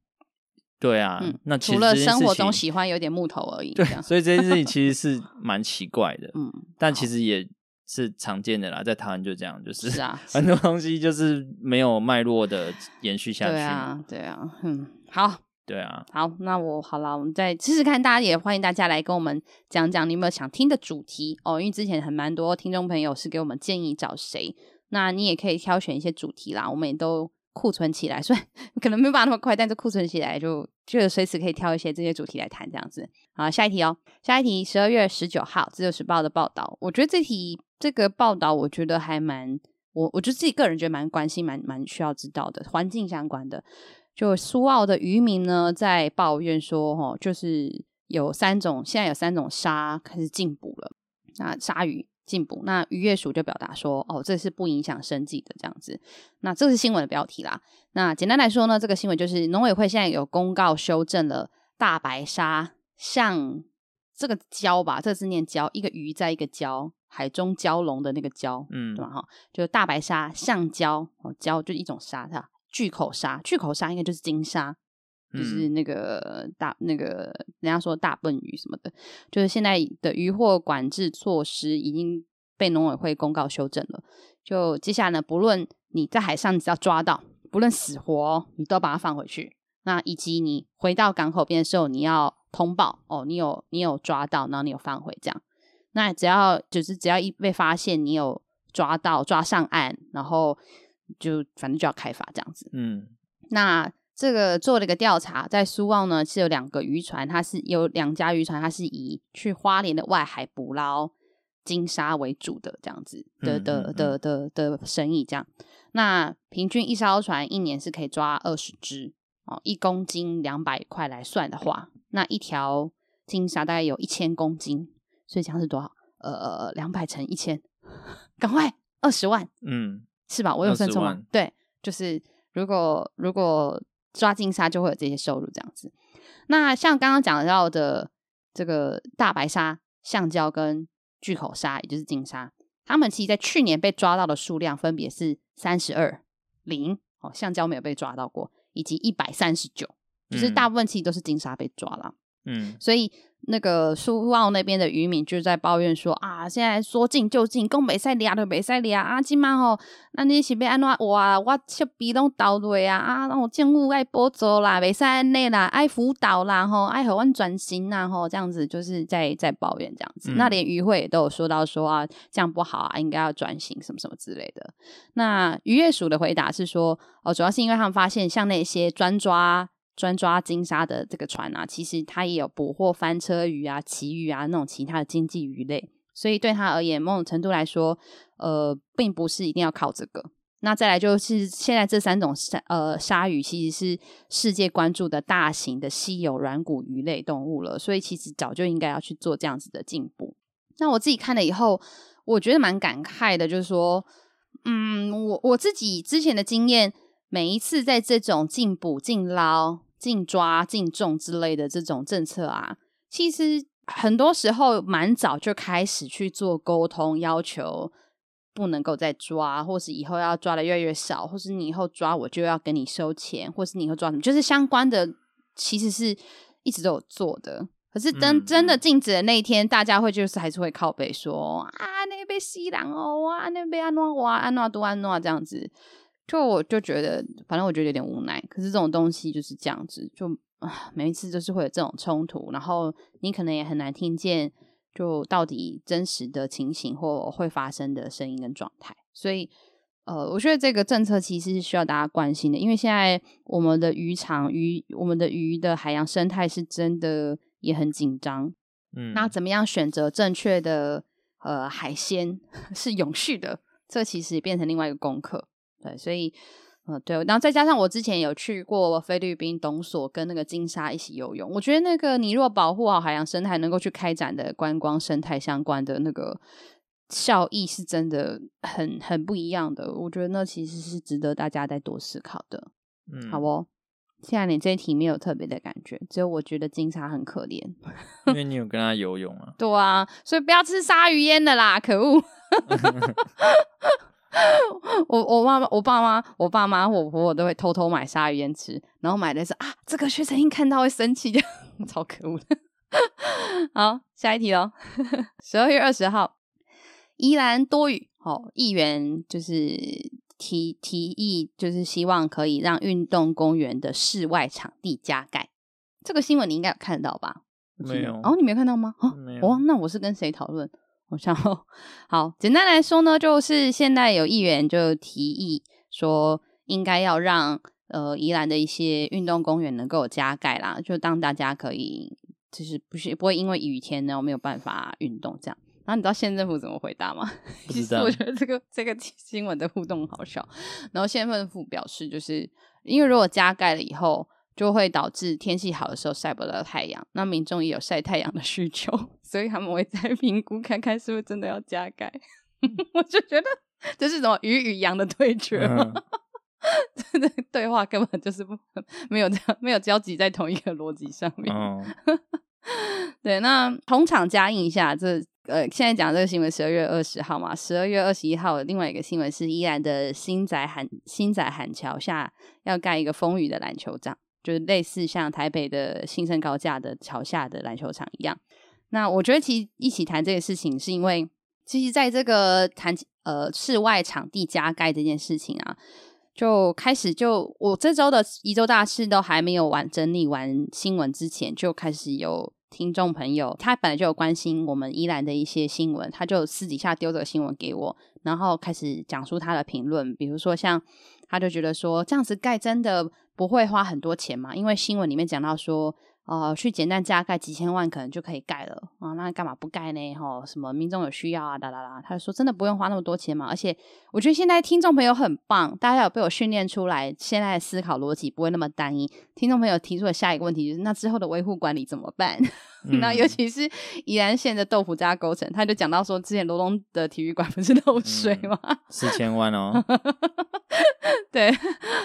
[0.79, 7.47] 对啊，那除了生活中喜欢有点木头而已，对，所以这件事情其实是 蛮奇怪的，嗯，但其实也。
[7.87, 13.51] 是常见的啦，在台湾就这样，就是， 是啊，很多东西就是没有脉络的延续下去。
[13.51, 15.31] 对啊，对啊，嗯，好，
[15.67, 24.55] 对啊，好，那我好了，我们再试试看，大家也欢迎大家来跟我们讲讲你有没有想听的主题哦，因为之前很蛮多听众朋友是给我们建议找谁，
[24.89, 27.29] 那你也可以挑选一些主题啦，我们也都。
[27.55, 28.45] 库存起来，虽然
[28.81, 33.09] 可能没有办法那么快，但是库存起来就就随时可以挑一些这些主题来谈，这样子。
[33.33, 39.57] 好，下一题哦，下一题，十二月十九号《自由时报》的报道，我觉得这题这个报道，我觉得还蛮
[39.93, 43.63] 我，我觉得自己个人觉得蛮关心，蛮蛮需要知道的，环境相关的。
[44.13, 50.91] 就苏澳的渔民呢，在抱怨说，哦，就是有三种，现在有三种鲨开始进捕了，
[51.37, 52.05] 那鲨鱼。
[52.25, 55.99] 进补，那渔业署就表达说，哦，这是不影响生计的这样子。
[56.39, 57.61] 那这是新闻的标题啦。
[57.93, 63.63] 那简单来说呢，这个新闻就是农委会现在有公告修正了大白鲨，像
[64.15, 69.11] 这个蛟吧，这个字念蛟，一个鱼在一个蛟，海中蛟龙的那个蛟，嗯，对吧？
[69.11, 74.75] 哈，就大白鲨，像蛟，哦，蛟就一种鲨，它巨口鲨，巨口鲨应该就是金鲨。
[75.35, 78.91] 就是那个大那个人家说大笨鱼什么的，
[79.29, 82.25] 就是现在的渔获管制措施已经
[82.57, 84.03] 被农委会公告修正了。
[84.43, 89.55] 就接下来呢，不论你在海上只要抓到，不论死活，你都把它放回去。
[89.83, 95.41] 那以及你回到港口边的时候，你要通报哦，你有你有抓到，然后你有放回这样。
[95.91, 100.57] 那只要就是只要一被发现你有抓到抓上岸，然后
[101.19, 102.69] 就反正就要开罚这样子。
[102.73, 103.07] 嗯，
[103.49, 103.91] 那。
[104.15, 111.11] 这个做了一个调查，在苏澳呢是有两个渔船，它是有两家渔船，它是以去花莲的外海捕捞
[111.65, 115.45] 金沙为主的这样子的的的的的生意，这样。
[115.91, 119.13] 那平均一艘船一年是可以抓二十只
[119.43, 122.89] 哦，一公斤两百块来算的话，那一条
[123.27, 124.93] 金沙大概有一千公斤，
[125.27, 125.91] 所以这样是多少？
[126.19, 127.61] 呃，两百乘一千，
[128.39, 130.55] 赶快二十万，嗯，是吧？
[130.55, 131.21] 我有算错吗？
[131.29, 131.53] 对，
[131.83, 133.83] 就是如果如果。
[134.15, 135.91] 抓金鲨就会有这些收入，这样子。
[136.47, 138.09] 那像刚刚讲到的
[138.53, 140.87] 这个大白鲨、橡胶跟
[141.21, 142.51] 巨口鲨，也就是金鲨，
[142.85, 146.23] 它们其实在去年被抓到的数量分别是三十二、
[146.63, 149.87] 零哦，橡胶没有被抓到过，以及一百三十九，
[150.29, 152.15] 就是大部分其实都是金鲨被抓了。
[152.45, 153.11] 嗯，所以。
[153.47, 159.21] 那个苏澳那边的渔民就在抱怨说啊，现在说禁就禁，讲袂使抓就袂使抓啊！
[159.21, 159.79] 今嘛吼，
[160.13, 161.39] 那你是要安怎哇？
[161.39, 162.97] 我设备拢到位啊！
[162.97, 170.31] 啊，那我政府爱补助啦，袂使安尼啦，爱辅导啦，吼，爱和阮转型啦，吼，这样子就是在在抱怨这样子。
[170.31, 174.73] 嗯、那连渔会也都有说到说啊，这样不好啊，应该要转型什么什么之类的。
[175.13, 179.69] 那渔业署的回答是说，哦，主要是因为他们发现像那些专抓。
[179.95, 187.97] 专抓金鲨的这个船啊，其实它也有捕获翻车鱼啊、旗鱼啊那种其他的经济鱼类，所以对他而言，某种程度来说，
[188.37, 190.31] 呃，并不是一定要靠这个。
[190.61, 200.35] 那再来就是现在这三种鲨呃鲨鱼，其实是世界关注的大型的稀有软骨鱼类动物了，所以其实早就应该要去做这样子的进步。
[200.79, 201.79] 那我自己看了以后，
[202.25, 204.03] 我觉得蛮感慨的，就是说，
[204.65, 206.91] 嗯，我我自己之前的经验，
[207.29, 209.84] 每一次在这种进捕、进捞。
[210.05, 212.77] 禁抓、禁种之类的这种政策啊，
[213.09, 217.91] 其实很多时候蛮早就开始去做沟通，要求
[218.53, 225.09] 不能够再抓，或是以后要抓的越来越少，或是你以后抓我就要跟你收钱，或是你以后抓什么，就是相关的，
[225.55, 226.15] 其实是
[226.61, 227.67] 一直都有做的。
[227.91, 235.71] 可是等真的禁止的那一天，大家会就是还是会靠背说啊，那边西兰哦，啊那边安诺哇，安诺都安诺这样子。
[236.27, 238.43] 就我就觉得，反正我觉得有点无奈。
[238.49, 240.27] 可是这种东西就是这样子，就
[240.59, 244.51] 啊，每一次就是会有这种冲突，然后你可能也很难听见，
[244.93, 248.95] 就到底真实的情形或会发生的声音跟状态。
[249.13, 249.49] 所以，
[250.05, 258.53] 呃，我觉得这个政策其实是需要大家关心的，因为现在我们的渔场、鱼、我们的鱼的海洋生态是真的也很紧张。
[258.97, 261.03] 嗯，那怎么样选择正确的
[261.43, 262.39] 呃海鲜
[262.73, 263.59] 是永续的？
[263.87, 265.47] 这其实也变成另外一个功课。
[265.85, 266.33] 对，所以，
[266.87, 271.49] 嗯，对，然后再加上我之前有去过菲律宾董所，跟那个金沙一起游泳。
[271.51, 276.39] 我觉得那个你若保护好海洋生态，能够去开展的观光生态相关的那个
[277.09, 279.93] 效益是真的很很不一样的。
[279.93, 282.71] 我觉得那其实是值得大家再多思考的。
[283.11, 283.67] 嗯，好哦。
[284.21, 287.61] 现在你这一题没有特别的感觉，只有我觉得金沙很可怜，
[288.27, 289.53] 因为你有跟他游泳啊。
[289.59, 292.19] 对啊，所以不要吃鲨鱼烟的啦，可恶！
[295.07, 301.41] 我我妈妈、我爸妈、我爸妈、我婆婆都会偷偷买鲨鱼烟吃，然后买的是啊，这个薛成英看到会生气的，
[301.87, 302.57] 超可恶的。
[303.73, 304.71] 好，下一题哦。
[305.43, 306.37] 十二月二十号，
[307.17, 310.11] 宜兰多雨，哦，议员就是。
[310.37, 315.49] 提提议就是希望可以让运动公园的室外场地加盖，
[316.03, 317.43] 这个新闻你应该有看到吧？
[317.77, 318.95] 没有哦，你没有看到吗？
[318.99, 319.47] 哦，没有。
[319.47, 320.69] 哦，那我是跟谁讨论？
[321.09, 321.35] 我想
[322.09, 332.17] 好，简单来说呢，就是现在有议员就提议说，应该要让呃宜兰的一些运动公园能够加盖啦，就当大家可以
[332.51, 335.57] 就是不是不会因为雨天呢没有办法运动这样。
[335.85, 337.31] 然后你知道县政府怎么回答吗？
[337.69, 340.43] 其实我觉得这个这个新闻的互动好笑。
[340.91, 342.49] 然后县政府表示，就是
[342.81, 348.91] 因为如果加盖了以后，就会导致天气好的时候晒不到太阳，那民众也有晒太阳的需求，
[349.21, 352.11] 所以他们会再评估看看是不是真的要加盖。
[352.93, 353.47] 我就觉得
[353.97, 355.93] 这是什么鱼与羊的对决吗？
[356.95, 358.57] 这个、嗯、对话根本就是不
[359.09, 359.29] 没有
[359.59, 361.53] 没有交集在同一个逻辑上面。
[361.55, 361.83] 嗯、
[363.21, 365.21] 对，那同场加印一下这。
[365.47, 372.33] 呃，现在讲这个新闻，十二月二十号嘛，十二月二十一号，另外一个新闻是依然的新仔喊新仔喊桥下
[372.63, 378.37] 要盖一个风雨的篮球场，就是类似像台北的新生高架的桥下的篮球场一样。
[378.89, 381.27] 那我觉得其实一起谈这个事情，是因为
[381.65, 385.75] 其实在这个谈呃室外场地加盖这件事情啊，
[386.35, 392.53] 就开始就我这周的宜周大事都还没有完整理完新闻之前，就开始有。
[392.71, 400.13] 听众朋友，他本来就有关心我们宜兰的一些新闻，他就私底下丢这个新闻给我，然后开始讲述他的评论。
[400.15, 400.81] 比如说，像
[401.29, 404.55] 他就觉得说，这样子盖真的不会花很多钱嘛？
[404.55, 405.95] 因为新闻里面讲到说。
[406.27, 410.15] 呃，去简单加盖几千万可能就可以盖了啊，那干嘛不盖呢？
[410.15, 412.01] 哈，什么民众有需要啊，哒哒哒。
[412.01, 413.77] 他就说真的不用花那么多钱嘛，而且
[414.11, 419.07] 我觉得现在听众朋友很棒，大家有被我训练出来，现在思考逻辑不会那么单一。
[419.35, 422.39] 听众朋友提出的下一个问题就是，那之后的维护管理怎么办？
[422.91, 423.69] 嗯、那尤其是
[424.05, 428.59] 宜兰县的豆腐渣沟层，他就讲到说，之前罗东的体育馆不是漏水吗？
[428.89, 429.83] 四、嗯、千万哦。
[431.31, 431.51] 对，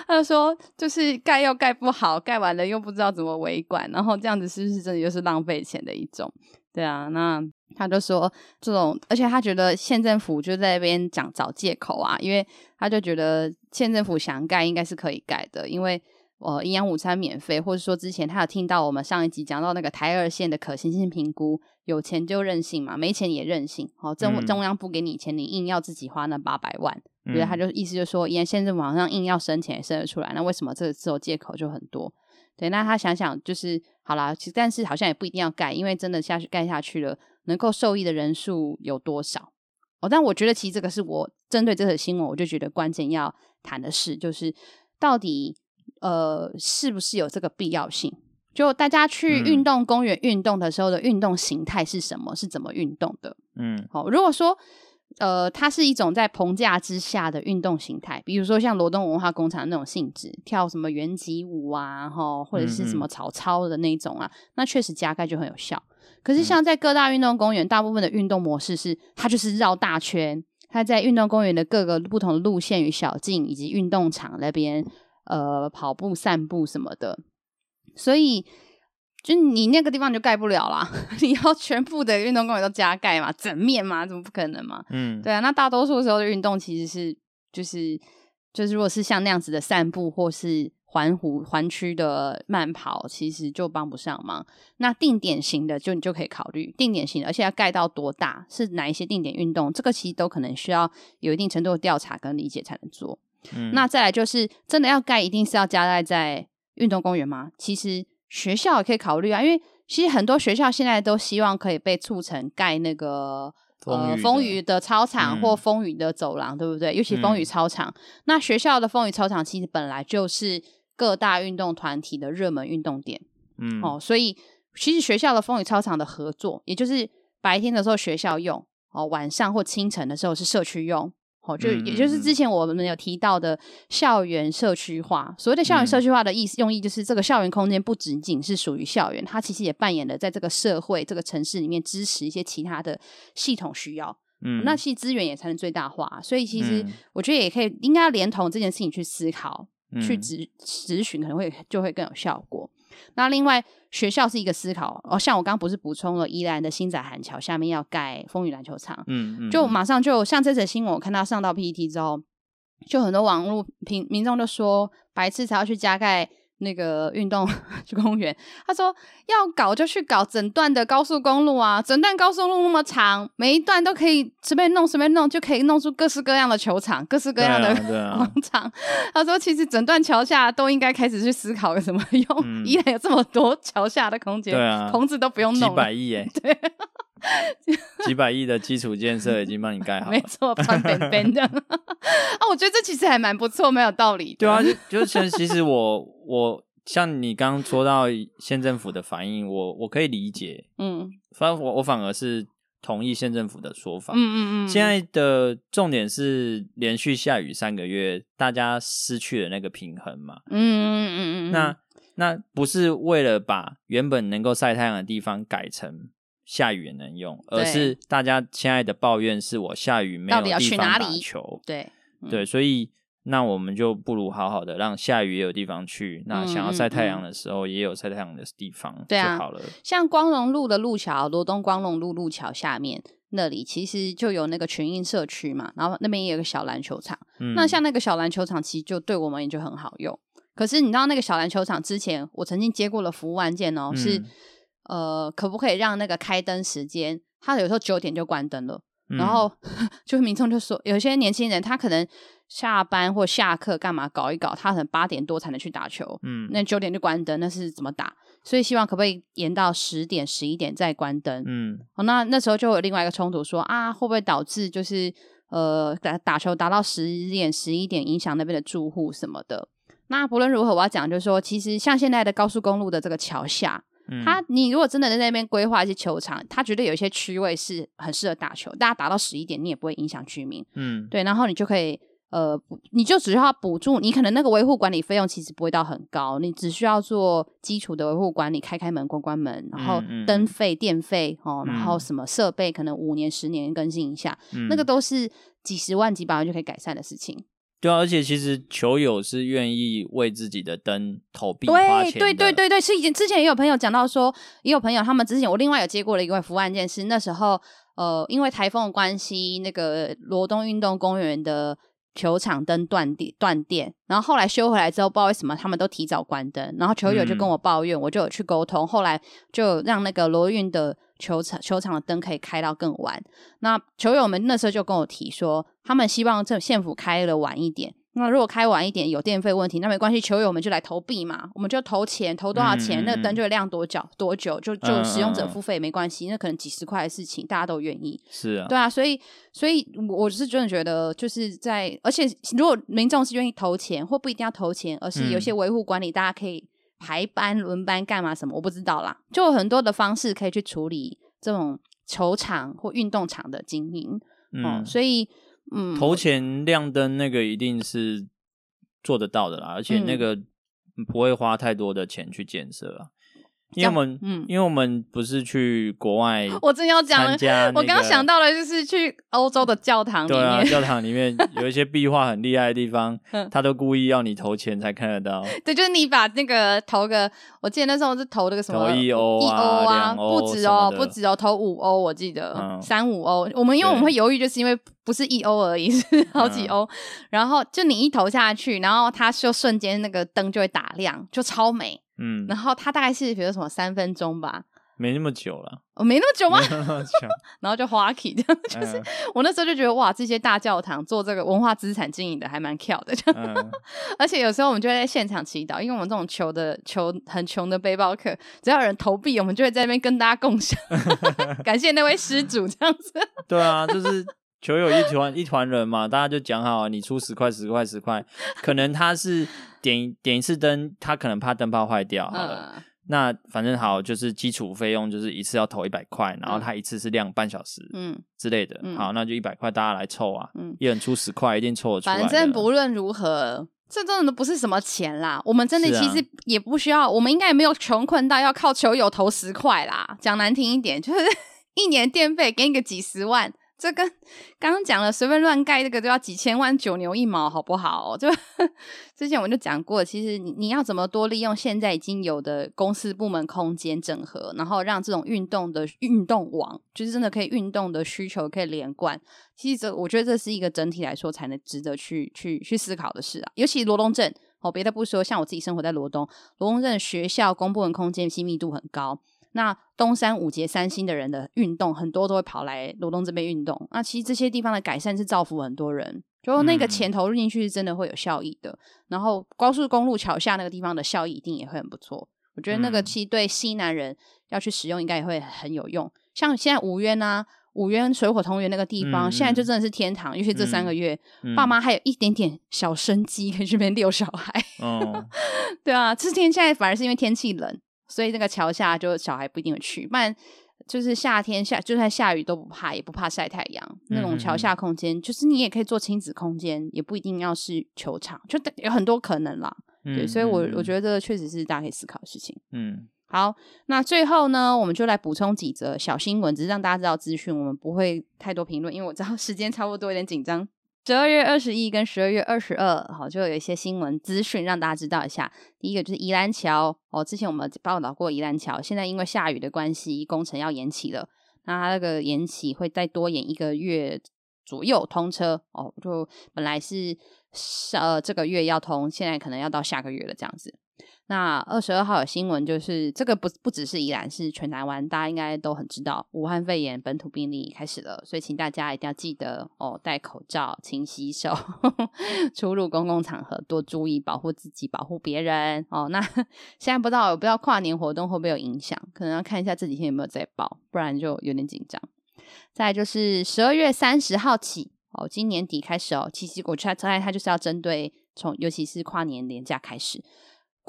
[0.07, 6.33] 他就说就是盖又盖不好，盖完了又不知道怎么维管，然后这样子是不是真的又是浪费钱的一种？
[6.73, 7.43] 对啊，那
[7.75, 12.47] 他就说这种，而且他觉得县政府就在那边讲找借口啊，因为
[12.79, 16.01] 他就觉得县政府想盖应该是可以盖的，因为
[16.41, 27.03] 呃营养午餐免费，或者说之前他有听到我们上一集讲到那个台二线的可行性评估，有钱就任性嘛，没钱也任性，哦，中中央不给你钱，你硬要自己花那八百万。
[27.27, 32.13] 觉得他就意思就是说，沿线政府好像硬要生钱也生得出来，那为什么这个时候借口就很多？
[32.57, 39.53] 对，那他想想就是好啦，其实但是好像也不一定要盖，因为真的下去盖下去了，能够受益的人数有多少？
[40.01, 43.33] 哦，但我觉得其实这个是我针对这则新闻，我就觉得关键要
[43.63, 44.53] 谈的是，就是
[44.99, 45.57] 到底
[46.01, 48.13] 呃是不是有这个必要性？
[48.53, 52.35] 就大家去运动公园运动的时候的运动形态是什么？
[52.35, 53.37] 是怎么运动的？
[53.57, 54.59] 嗯，好，如果说。
[55.19, 65.83] 呃，它是一种在棚架之下的运动形态，比如说像罗东文化工厂那种性质，跳什么圆脊舞啊，哈，或者是什么草操的那种啊，嗯嗯，那确实加盖就很有效。
[66.23, 74.87] 可是像在各大运动公园，大部分的运动模式是它就是绕大圈，它在运动公园的各个不同的路线与小径以及运动场那边，
[75.31, 77.19] 呃，跑步、散步什么的，
[77.97, 78.45] 所以。
[79.23, 84.83] 就你那个地方就盖不了啦， 你要全部的运动公园都加盖嘛，整面嘛，怎么不可能嘛？
[84.89, 87.15] 嗯，对啊，那大多数时候的运动其实是
[87.53, 88.01] 就是
[88.55, 94.47] 就是，如果是像那样子的散步或是环湖环区的慢跑，其实就帮不上忙。
[94.79, 103.19] 那定点型的就你就可以考虑定点型的，而且要盖到多大，是哪一些定点运动，这个其实都可能需要有一定程度的调查跟理解才能做。
[103.55, 107.51] 嗯，那再来就是真的要盖，一定是要加盖在运动公园吗？
[107.59, 108.07] 其实。
[108.33, 113.53] 学校也可以考虑啊，因为其实很多学校现在都希望可以被促成盖那个
[113.87, 116.95] 呃风雨的操场或风雨的走廊，嗯、对不对？
[116.95, 117.95] 尤其风雨操场，嗯、
[118.27, 120.63] 那学校的风雨操场其实本来就是
[120.95, 123.21] 各大运动团体的热门运动点，
[123.59, 124.37] 嗯，哦，所以
[124.77, 127.11] 其实学校的风雨操场的合作，也就是
[127.41, 131.13] 白天的时候学校用，哦，晚上或清晨的时候是社区用。
[131.43, 135.35] 哦，就也就是之前我们有提到的校园社区化。
[135.39, 143.01] 所谓的校园社区化的意思、用意，就是这个校园空间不仅仅是属于校园，它其实也扮演了在这个社会、这个城市里面支持一些其他的
[143.35, 144.17] 系统需要。
[144.43, 146.21] 嗯，那其实资源也才能最大化。
[146.23, 152.71] 所以其实我觉得也可以，应该要连同这件事情去思考，嗯、去执执询，可能会就会更有效果。
[153.15, 162.23] 那另外，学校是一个思考哦，像我刚刚不是补充了宜兰的新仔韩桥下面要盖风雨篮球场，嗯嗯，就马上就像这则新闻，我看到上到 PPT 之后，
[162.87, 166.29] 就很多网络平民众就说，白痴才要去加盖。
[166.61, 167.47] 那个运动
[168.03, 168.35] 公园，
[168.67, 168.95] 他说
[169.27, 177.75] 要搞就去搞整段的高速公路啊，整段高速公路那么长，每一段都可以随便弄随便弄，就可以弄出各式各样的球场，各式各样的
[178.17, 178.63] 广场。
[178.63, 178.73] 啊。
[179.13, 184.55] 啊、他说，其实整段桥下都应该开始去思考有什么 用，依、嗯、然有这么多桥下的空间，
[184.91, 186.57] 棚、啊、子都不用弄，几百亿哎，对，
[188.05, 194.35] 几百亿的基础建设已经帮你盖好了，没错，穿边边的啊，我觉得这其实还蛮不错，没有道理。
[194.39, 196.21] 对啊，就就其实我。
[196.31, 198.05] 我像你刚刚说到
[198.39, 202.47] 县政府的反应，我我可以理解，嗯，反我我反而是
[202.81, 204.69] 同意县政府的说法，嗯嗯嗯。
[204.69, 211.51] 现在的重点是连续下雨三个月，大家失去了那个平衡嘛，嗯嗯嗯嗯。
[211.51, 211.77] 那
[212.15, 216.11] 那不是为了把原本能够晒太阳的地方改成
[216.51, 221.89] 下雨也能用，而是大家现在的抱怨是我下雨没有地方打球，对
[222.29, 222.91] 对，所以。
[223.25, 229.61] 那我们就不如好好的让下雨也有地方去，那想要晒太阳的时候也有晒太阳的地方就好了。
[229.85, 237.17] 像光荣路的路桥，罗东光荣路路桥下面那里其实就有那个群英社区嘛，然后那边也有个小篮球场。
[237.41, 240.19] 嗯，那像那个小篮球场，其实就对我们也就很好用。
[240.55, 244.25] 可是你知道那个小篮球场之前，我曾经接过了服务案件哦，嗯，是
[244.91, 249.51] 呃，可不可以让那个开灯时间，他有时候九点就关灯了，嗯，然后
[250.05, 252.07] 就是民众就说，有些年轻人他可能。
[252.51, 258.13] 下班或下课干嘛搞一搞，他可能八点多才能去打球，嗯，那九点就关灯，那是怎么打？
[258.43, 261.45] 所以希望可不可以延到十点、十一点再关灯？
[261.47, 265.15] 嗯，好，那那时候就有另外一个冲突说，说啊，会不会导致就是
[265.51, 269.69] 呃打打球打到十点、十一点，影响那边的住户什么的？
[270.09, 281.99] 那不论如何，我要讲就是说，其实像现在的高速公路的这个桥下，嗯，它你如果真的在那边规划一些球场，他绝对有一些区位是很适合打球，大家打到十一点，你也不会影响居民，嗯，对，然后你就可以。
[282.31, 282.57] 呃，
[282.93, 295.29] 你就只需要补助，你可能那个维护管理费用其实不会到很高，你只需要做基础的维护管理，开开门、关关门，然后灯费、电费哦，然后什么设备，可能五年、十年更新一下，嗯，那个都是
[295.65, 297.37] 几十万、几百万就可以改善的事情。
[297.81, 302.19] 对啊，而且其实球友是愿意为自己的灯投币花钱的。
[302.21, 307.61] 对对对对对，是以前之前也有朋友讲到说，也有朋友他们之前我另外有接过了一个服务案件，是那时候
[307.97, 311.79] 呃，因为台风的关系，那个罗东运动公园的。
[312.13, 319.19] 球场灯断电，断电，然后后来修回来之后，不知道为什么他们都提早关灯，然后球友就跟我抱怨，嗯、我就有去沟通，后来
[319.53, 323.23] 就让那个罗运的球场球场的灯可以开到更晚。
[323.61, 327.95] 那球友们那时候就跟我提说，他们希望这县府开了晚一点。
[328.15, 338.21] 那如果开晚一点有电费问题，那没关系，球友们就来投币嘛，我们就投钱，投多少钱，嗯、那灯就会亮多久多久，就就使用者付费没关系，嗯，那可能几十块的事情大家都愿意。
[338.29, 339.19] 是啊，对啊，所以
[339.53, 342.25] 所以我是真的觉得就是在，而且
[342.59, 346.67] 如果民众是愿意投钱，或不一定要投钱，而是有些维护管理，大家可以
[347.01, 354.21] 排班轮班干嘛什么，我不知道啦，就有很多的方式可以去处理这种球场或运动场的经营，
[354.53, 355.29] 嗯，嗯，所以。
[355.73, 358.27] 嗯，投钱亮灯那个一定是
[359.05, 360.37] 做得到的啦，而且那个
[361.07, 363.07] 不会花太多的钱去建设啊。
[363.75, 367.25] 因为我们，嗯，因为我们不是去国外， 我正要讲，
[367.75, 373.19] 我刚刚想到了就是去欧洲的教堂里面，对啊，教堂里面有一些壁画很厉害的地方，
[373.51, 375.45] 他都故意要你投钱才看得到。
[375.65, 383.49] 对，就是你把那个投个，我记得那时候是投那个什么投一欧啊，啊不止哦，不止哦，投五欧，我记得三五欧。
[383.55, 386.89] 我们因为我们会犹豫，就是因为不是一欧而已， 是好几欧。
[387.31, 392.01] 然后就你一投下去，然后它就瞬间那个灯就会打亮，就超美。
[392.21, 394.63] 嗯，然后他大概是比如什么三分钟吧，
[394.97, 396.61] 没那么久了，哦，没那么久吗？
[397.61, 399.05] 然后就滑稽，这样就是、嗯、
[399.35, 403.71] 我那时候就觉得哇，这些大教堂做这个文化资产经营的还蛮巧的，嗯、
[404.19, 410.79] 而且有时候我们就会在现场祈祷，因为我们这种穷的穷很穷的背包客，只要有人投币，我们就会在那边跟大家共享，
[411.65, 413.13] 感谢那位施主这样子。
[413.49, 414.25] 对啊，就是
[414.61, 418.25] 球友一团 一团人嘛，大家就讲好，你出十块十块十块，
[418.63, 419.47] 可能他是。
[419.83, 422.29] 点点一次灯，他可能怕灯泡坏掉。
[422.29, 428.79] 好了，嗯，那反正好，就是基础费用就是一次要投一百块，然后他一次是亮半小时，嗯之类的。
[428.83, 432.19] 嗯，好，那就一百块，大家来凑啊，嗯，一人出十块，一定凑得出来。
[432.19, 435.41] 反正不论如何，这真的不是什么钱啦。
[435.47, 440.19] 我们真的其实也不需要，啊，我们应该也没有穷困到要靠球友投十块啦。
[440.21, 441.21] 讲难听一点，就是
[441.75, 443.51] 一年电费给你个几十万。
[443.81, 444.07] 这跟
[444.59, 448.15] 刚刚讲了，随便乱盖这个都要几千万九牛一毛，好不好？
[448.15, 448.29] 就
[449.17, 459.19] 之前我就讲过，其实你你要怎么多利用现在已经有的公司部门空间整合，然后让这种运动的运动网，就是真的可以运动的需求可以连贯。
[459.57, 463.51] 其实这我觉得这是一个整体来说才能值得去去去思考的事啊。
[463.55, 466.29] 尤其罗东镇哦，别的不说，像我自己生活在罗东，
[466.59, 469.19] 罗东镇学校公部门空间亲密度很高。
[469.53, 473.89] 那东山、五节、三星的人的运动很多都会跑来罗东这边运动。
[473.91, 478.71] 那其实这些地方的改善是造福很多人，就那个钱投入进去是真的会有效益的。
[478.71, 478.79] 嗯、
[479.09, 482.29] 然后高速公路桥下那个地方的效益一定也会很不错。
[482.55, 484.17] 我觉得那个其实对西南人
[484.51, 486.11] 要去使用应该也会很有用。
[486.35, 490.37] 像现在五渊啊，五渊水火同源那个地方，嗯、现在就真的是天堂。
[490.37, 494.53] 尤其这三个月，嗯、爸妈还有一点点小生机可以去那边遛小孩。
[494.81, 495.27] 哦，
[495.83, 497.81] 对啊，这天现在反而是因为天气冷。
[498.11, 500.35] 所以那个桥下就小孩不一定会去，不然
[500.89, 503.99] 就是夏天下就算下雨都不怕，也不怕晒太阳。
[504.09, 509.75] 那种桥下空间，就是你也可以做亲子空间，也不一定要是球场，就有很多可能啦。
[510.05, 512.57] 嗯、对，所以我我觉得这确实是大家可以思考的事情。
[512.73, 513.55] 嗯，好，
[513.87, 520.67] 那最后呢，我们就来补充几则小新闻，只是让大家知道资讯，我们不会太多评论，因为我知道时间差不多，有点紧张。
[521.07, 525.51] 十二月二十一跟十二月二十二，好，就有一些新闻资讯让大家知道一下。
[525.79, 531.29] 第一个就是宜兰桥哦，之前我们报道过宜兰桥，现在因为下雨的关系，工程要延期了。
[531.65, 534.21] 那它那个延期会再多延一个月
[534.65, 537.17] 左右通车哦，就本来是
[537.93, 540.79] 呃这个月要通，现在可能要到下个月了这样子。
[541.27, 551.55] 那二十二号有新闻，就是这个不不只是宜兰，是全台湾，大家应该都很知道，武汉肺炎本土病例开始了，所以请大家一定要记得哦，戴口罩、勤洗手，
[552.55, 556.09] 出入公共场合多注意，保护自己，保护别人哦。
[556.09, 556.21] 那
[556.81, 562.03] 现在不知道，不知道跨年活动会不会有影响，可能要看一下这几天有没有在报，不然就有点紧张。
[562.73, 570.21] 再就是十二月三十号起哦，今年底开始哦，其实我猜猜它就是要针对从，尤其是跨年年假开始。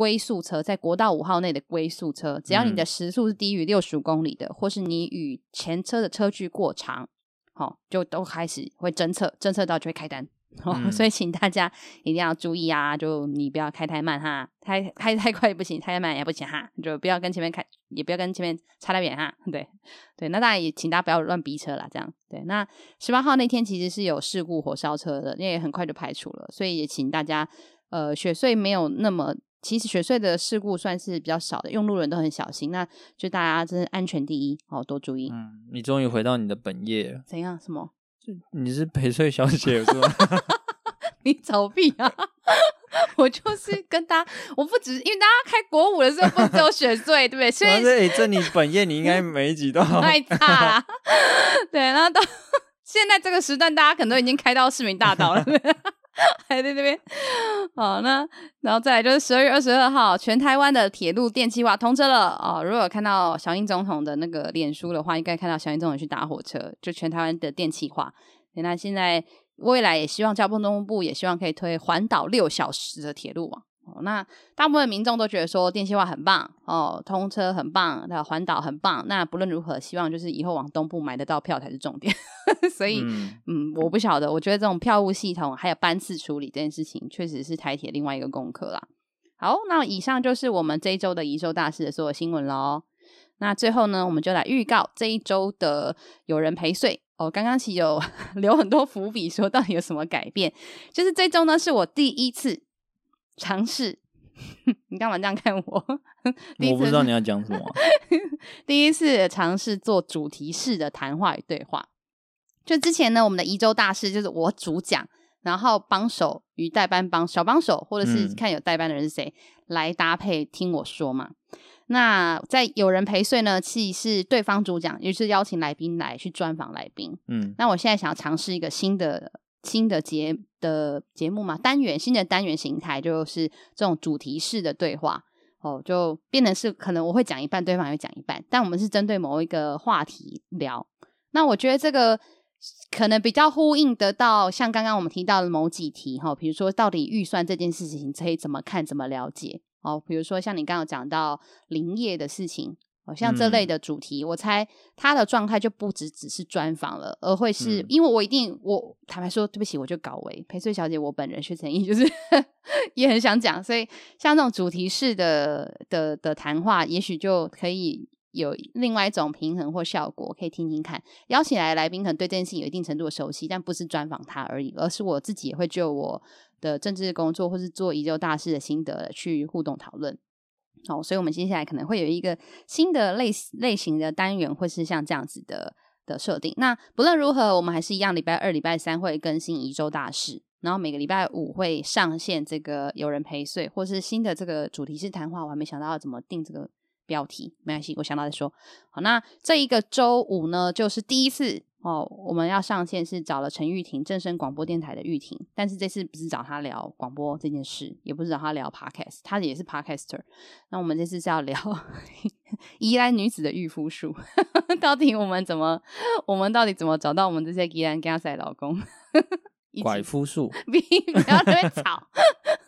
[0.01, 7.07] 龟速车在国道五号内的龟速车，只要你的时速是低于六十五公里的，或是你与前车的车距过长，
[7.53, 10.27] 好、哦，就都开始会侦测，侦测到就会开单。
[10.63, 11.71] 哦嗯、所以请大家
[12.01, 19.31] 一定要注意啊，就你不要开太慢哈，开开太快也不行，太慢也不行哈，就不要跟前面开，也不要跟前面差太远哈。
[19.51, 19.67] 对
[20.17, 22.41] 对，那当然也请大家不要乱逼车啦，这样对。
[22.45, 22.67] 那
[22.99, 27.47] 十八号那天其实是有事故火烧车的，那也很快就排除了，所以也请大家
[27.91, 29.35] 呃雪隧没有那么。
[29.61, 32.71] 其实雪隧的事故算是比较少的，用路人都很小心。
[32.71, 32.87] 那
[33.17, 35.29] 就大家真是安全第一哦，多注意。
[35.31, 37.21] 嗯，你终于回到你的本业了。
[37.25, 37.59] 怎样？
[37.59, 37.91] 什么？
[38.51, 40.15] 你是陪睡小姐是吧？
[41.23, 42.11] 你走避啊！
[43.15, 47.51] 我就是跟大家，我不只是因为大家开国五的时候不只有雪隧，对不对？
[47.51, 49.81] 所以，哎，这你本业你应该每一集都。
[49.83, 50.83] 太差了。
[51.71, 52.21] 对，然后到
[52.83, 55.43] 现在这个时段，大家可能都已经开到市民大道了。
[56.47, 56.99] 还在那边，
[57.75, 58.27] 好，那
[58.59, 62.61] 然后再来就是十二月二十二号，全台湾的铁路电气化通车了哦。
[62.63, 68.13] 如果有看到小英总统的那个脸书的话，应该看到小英总统去搭火车，就全台湾的电气化。
[68.55, 69.23] 那现在
[69.57, 73.63] 未来也希望交通部也希望可以推环岛六小时的铁路网。
[73.85, 74.25] 哦，那
[74.55, 79.03] 大部分民众都觉得说电气化很棒哦，通车很棒，那环岛很棒。
[79.07, 82.13] 那不论如何，希望就是以后往东部买得到票才是重点。
[82.71, 88.81] 所以，嗯，嗯，我不晓得，我觉得这种票务系统还有班次处理这件事情，确实是台铁另外一个功课啦。
[89.35, 92.83] 好，那以上就是我们这一周的宜周大事的所有新闻喽。
[93.39, 95.95] 那最后呢，我们就来预告这一周的
[96.27, 97.31] 有人陪睡哦。
[97.31, 97.99] 刚刚其实有
[98.35, 100.53] 留很多伏笔，说到底有什么改变？
[100.93, 102.61] 就是这周呢，是我第一次。
[103.37, 103.97] 尝试，
[104.89, 105.85] 你干嘛这样看我？
[106.71, 107.59] 我不知道你要讲什么。
[108.67, 111.87] 第一次尝试做主题式的谈话与对话。
[112.63, 115.07] 就之前呢，我们的宜州大事就是我主讲，
[115.41, 121.31] 然后帮手与代班帮小帮手，或者是看有代班的人是谁、嗯、来搭配听我说嘛。
[121.87, 127.17] 那在有人陪睡呢，其实是对方主讲，也就是邀请来宾来去专访来宾。
[127.27, 129.31] 嗯，那我现在想要尝试一个新的。
[129.63, 135.23] 新的节的节目嘛，单元新的单元形态就是这种主题式的对话
[135.61, 140.85] 哦，就变成是可能我会讲一半，对方也会讲一半，但我们是针对某一个话题聊。
[141.31, 142.19] 那我觉得这个
[142.89, 152.77] 可能比较呼应得到，像刚刚我们提到的某几题哈，比如说到底预算这件事情可以怎么看、怎么了解哦，比如说像你刚刚讲到林业的事情。
[153.05, 162.07] 哦，像这类的主题，嗯、我猜他的状态就不只只是专访了，而会是、嗯、因为我一定，我坦白说，对不起，我就搞为陪睡小姐，我本人薛成义就是
[162.93, 163.87] 也很想讲，所以
[164.19, 171.01] 像这种主题式的的的谈话，也许就可以有另外一种平衡或效果，可以听听看。
[171.29, 176.21] 邀请来的来宾可能对这件事情有一定程度的熟悉，但不是专访他而已，而是我自己也会就我
[176.61, 180.15] 的政治工作或是做宜周大事的心得去互动讨论。
[180.87, 182.37] 好，所以我们接下来可能会有一个
[182.67, 185.75] 新的类类型的单元，或是像这样子的
[186.05, 186.53] 的设定。
[186.57, 190.43] 那不论如何，我们还是一样，礼拜二、礼拜三会更新宜周大事。
[190.61, 196.69] 然后每个礼拜五会上线这个有人陪睡，或是新的这个主题式谈话，我还没想到要怎么定这个
[197.07, 198.53] 标题，没关系，我想到再说。
[198.91, 210.19] 好，那这一个周五呢，就是第一次哦，我们要上线是找了陈玉婷，正声广播电台的玉婷，但是这次不是找他聊广播这件事，也不是找他聊 podcast，他也是 podcaster。
[210.69, 211.57] 那我们这次是要聊
[212.77, 214.15] 宜兰女子的御夫术，
[214.79, 215.81] 到底我们怎么，
[216.27, 218.79] 我们到底怎么找到我们这些宜兰家仔老公？
[219.81, 220.75] 拐夫术， 不
[221.17, 222.07] 要在那边吵。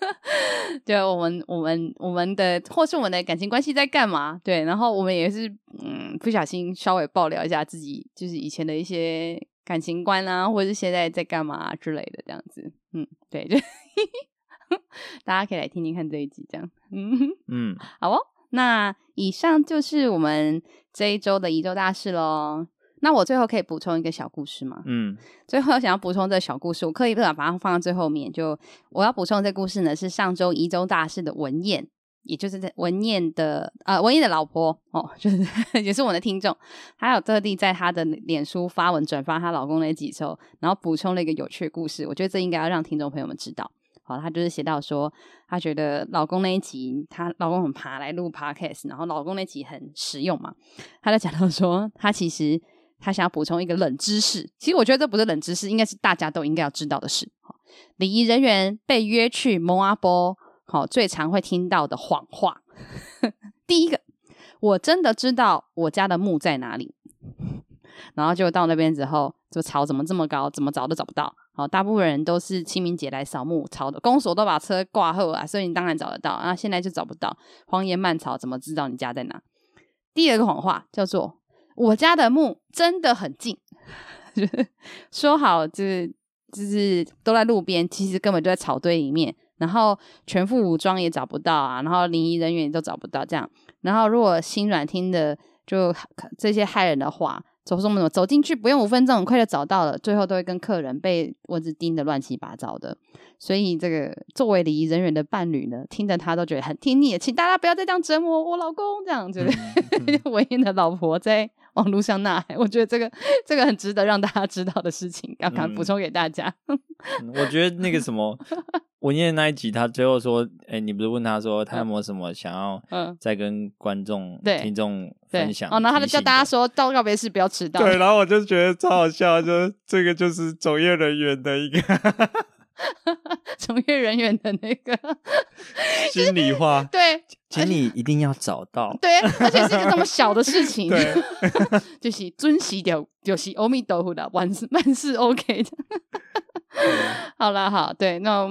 [0.86, 4.40] 对，我们我们我们的或是我们的感情关系在干嘛？
[4.44, 5.48] 对，然后我们也是
[5.84, 12.72] 嗯，不小心稍微爆料一下自己，就是以前的一些感情观啊，或者是现在在干嘛、啊、之类的这样子。
[12.94, 13.58] 嗯，对，就
[15.26, 16.70] 大家可以来听听看这一集，这样。
[16.92, 18.18] 嗯嗯，好哦。
[18.52, 20.62] 那以上就是我们
[20.92, 22.68] 这一周的一周大事喽。
[23.04, 24.82] 那我最后可以补充一个小故事吗？
[24.86, 28.32] 嗯，最后想要补充这个小故事，我刻意不想把它放到最后面。
[28.32, 28.58] 就
[28.92, 31.86] 我要补充的这故事呢，是上周宜州大事的文燕，
[32.24, 35.38] 也就是文燕的呃文燕的老婆哦， 就是
[35.84, 36.56] 也是我的听众，
[36.98, 42.08] 她有特地在她的脸书发文转发她老公那几周，然后补充了一个有趣的故事。
[42.08, 43.70] 我觉得这应该要让听众朋友们知道。
[44.06, 45.12] 好，她就是写到说，
[45.50, 50.54] 她觉得老公那一集，她老公很爬来录 podcast，然后老公那集很实用嘛，
[51.02, 52.62] 她就讲到说，她其实。
[53.04, 57.30] 他想要补充一个冷知识，其实我觉得这不是冷知识，应该是大家都应该要知道的事。
[57.98, 62.62] 礼仪人员被约去摸阿波，好，最常会听到的谎话。
[63.68, 64.00] 第一个，
[64.62, 66.96] 我真的知道我家的墓在哪里，
[68.16, 71.36] 然后就到那边之后，就草怎么这么高，怎么找都找不到。
[71.56, 76.40] 好，大部分人都是清明节来扫墓，草的公所都把车挂后啊，所以你当然找得到。
[76.42, 77.36] 那现在就找不到，
[77.68, 79.42] 荒烟蔓草，怎么知道你家在哪？
[80.14, 81.40] 第二个谎话叫做。
[81.76, 83.58] 我家的墓真的很近，
[85.12, 86.08] 说好就是
[86.52, 89.36] 就是都在路边，其实根本就在草堆里面。
[89.58, 89.98] 然后
[90.28, 93.50] 全副武装也找不到啊，然后礼仪人员也都找不到，这样。
[93.82, 95.94] 然后如果心软听的就
[96.38, 97.44] 这些害人的话。
[97.66, 99.98] 走什么什么走进去不用五分钟，很快就找到了。
[99.98, 102.98] 最后都会跟客人被蚊子叮的乱七八糟的。
[103.40, 107.18] 所以这个作为礼仪人员的伴侣呢，听着他都觉得很听腻。
[107.18, 109.48] 请大家不要再这样折磨我老公，这样子。
[110.26, 113.12] 文燕、嗯、 的老婆在 网络上呐喊，我觉得这个
[113.46, 116.54] 这个很值得让大家知道的事情，刚刚补充给大家。
[116.68, 116.80] 嗯、
[117.36, 118.38] 我觉得那个什么。
[119.04, 122.82] 文燕那一集，他最后说：“哎、欸，你不是问他说他有没有什么想要
[123.20, 125.70] 再跟观众、嗯、听众分享？
[125.70, 127.82] 哦，然后他就叫大家说到告别式不要迟到。
[127.82, 131.82] 对，然后我就觉得超好笑，就这个就是从业人员的一个
[133.60, 134.98] 从业人员的那个
[136.14, 136.88] 心里话。
[136.90, 138.98] 对，请你一定要找到。
[139.02, 140.92] 对，而且是一个这么小的事情，
[142.02, 145.70] 就是尊喜掉，就是阿弥陀佛的万事万事 OK 的。
[147.38, 148.48] 好了，好，对，那。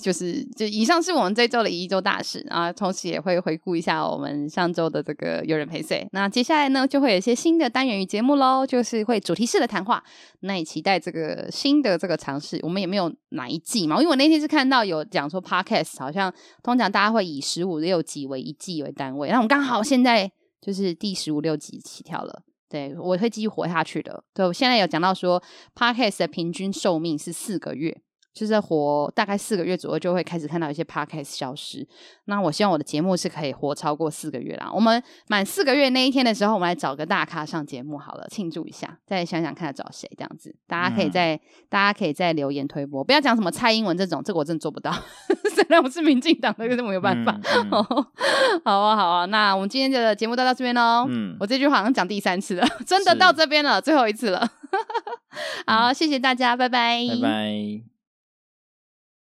[0.00, 6.06] 就是，就以上是我们这周的一周大事啊，同时也会回顾一下我们上周的这个有人陪睡。
[6.12, 10.02] 那接下来呢，就会有一些新的单元与节目喽，就是会主题式的谈话。
[10.40, 12.58] 那也期待这个新的这个尝试。
[12.62, 20.30] 我们也没有哪一季嘛，因为我那天是看到有讲说 Podcast 好像通常大家会以十五六集为一季为单位，那我们刚好现在
[20.60, 22.42] 就是第十五六集起跳了。
[22.68, 24.24] 对，我会继续活下去的。
[24.34, 25.40] 对，我现在有讲到说
[25.76, 27.96] Podcast 的平均寿命是四个月。
[28.34, 31.86] 就是活大概四个月左右，就会开始看到一些 podcast 消失。
[32.24, 34.68] 那我希望我的节目是可以活超过四个月啦。
[34.74, 38.98] 我们满四个月那一天的时候，我们来找个大咖上节目好了，庆祝一下。
[39.06, 44.92] 再想想看要找谁这样子，大家可以在、嗯、大家可以在留言推播，不要讲什么蔡英文这种，这个我真的做不到。
[45.54, 47.38] 虽然我是民进党的，可是没有办法。
[47.54, 47.84] 嗯嗯、
[48.64, 49.24] 好啊，好啊。
[49.26, 51.06] 那我们今天的节目就到这边喽。
[51.08, 54.50] 嗯，我这句话好像讲第三次了，真的到这边了，最后一次了。
[55.66, 57.93] 好，谢谢大家，拜拜，拜拜。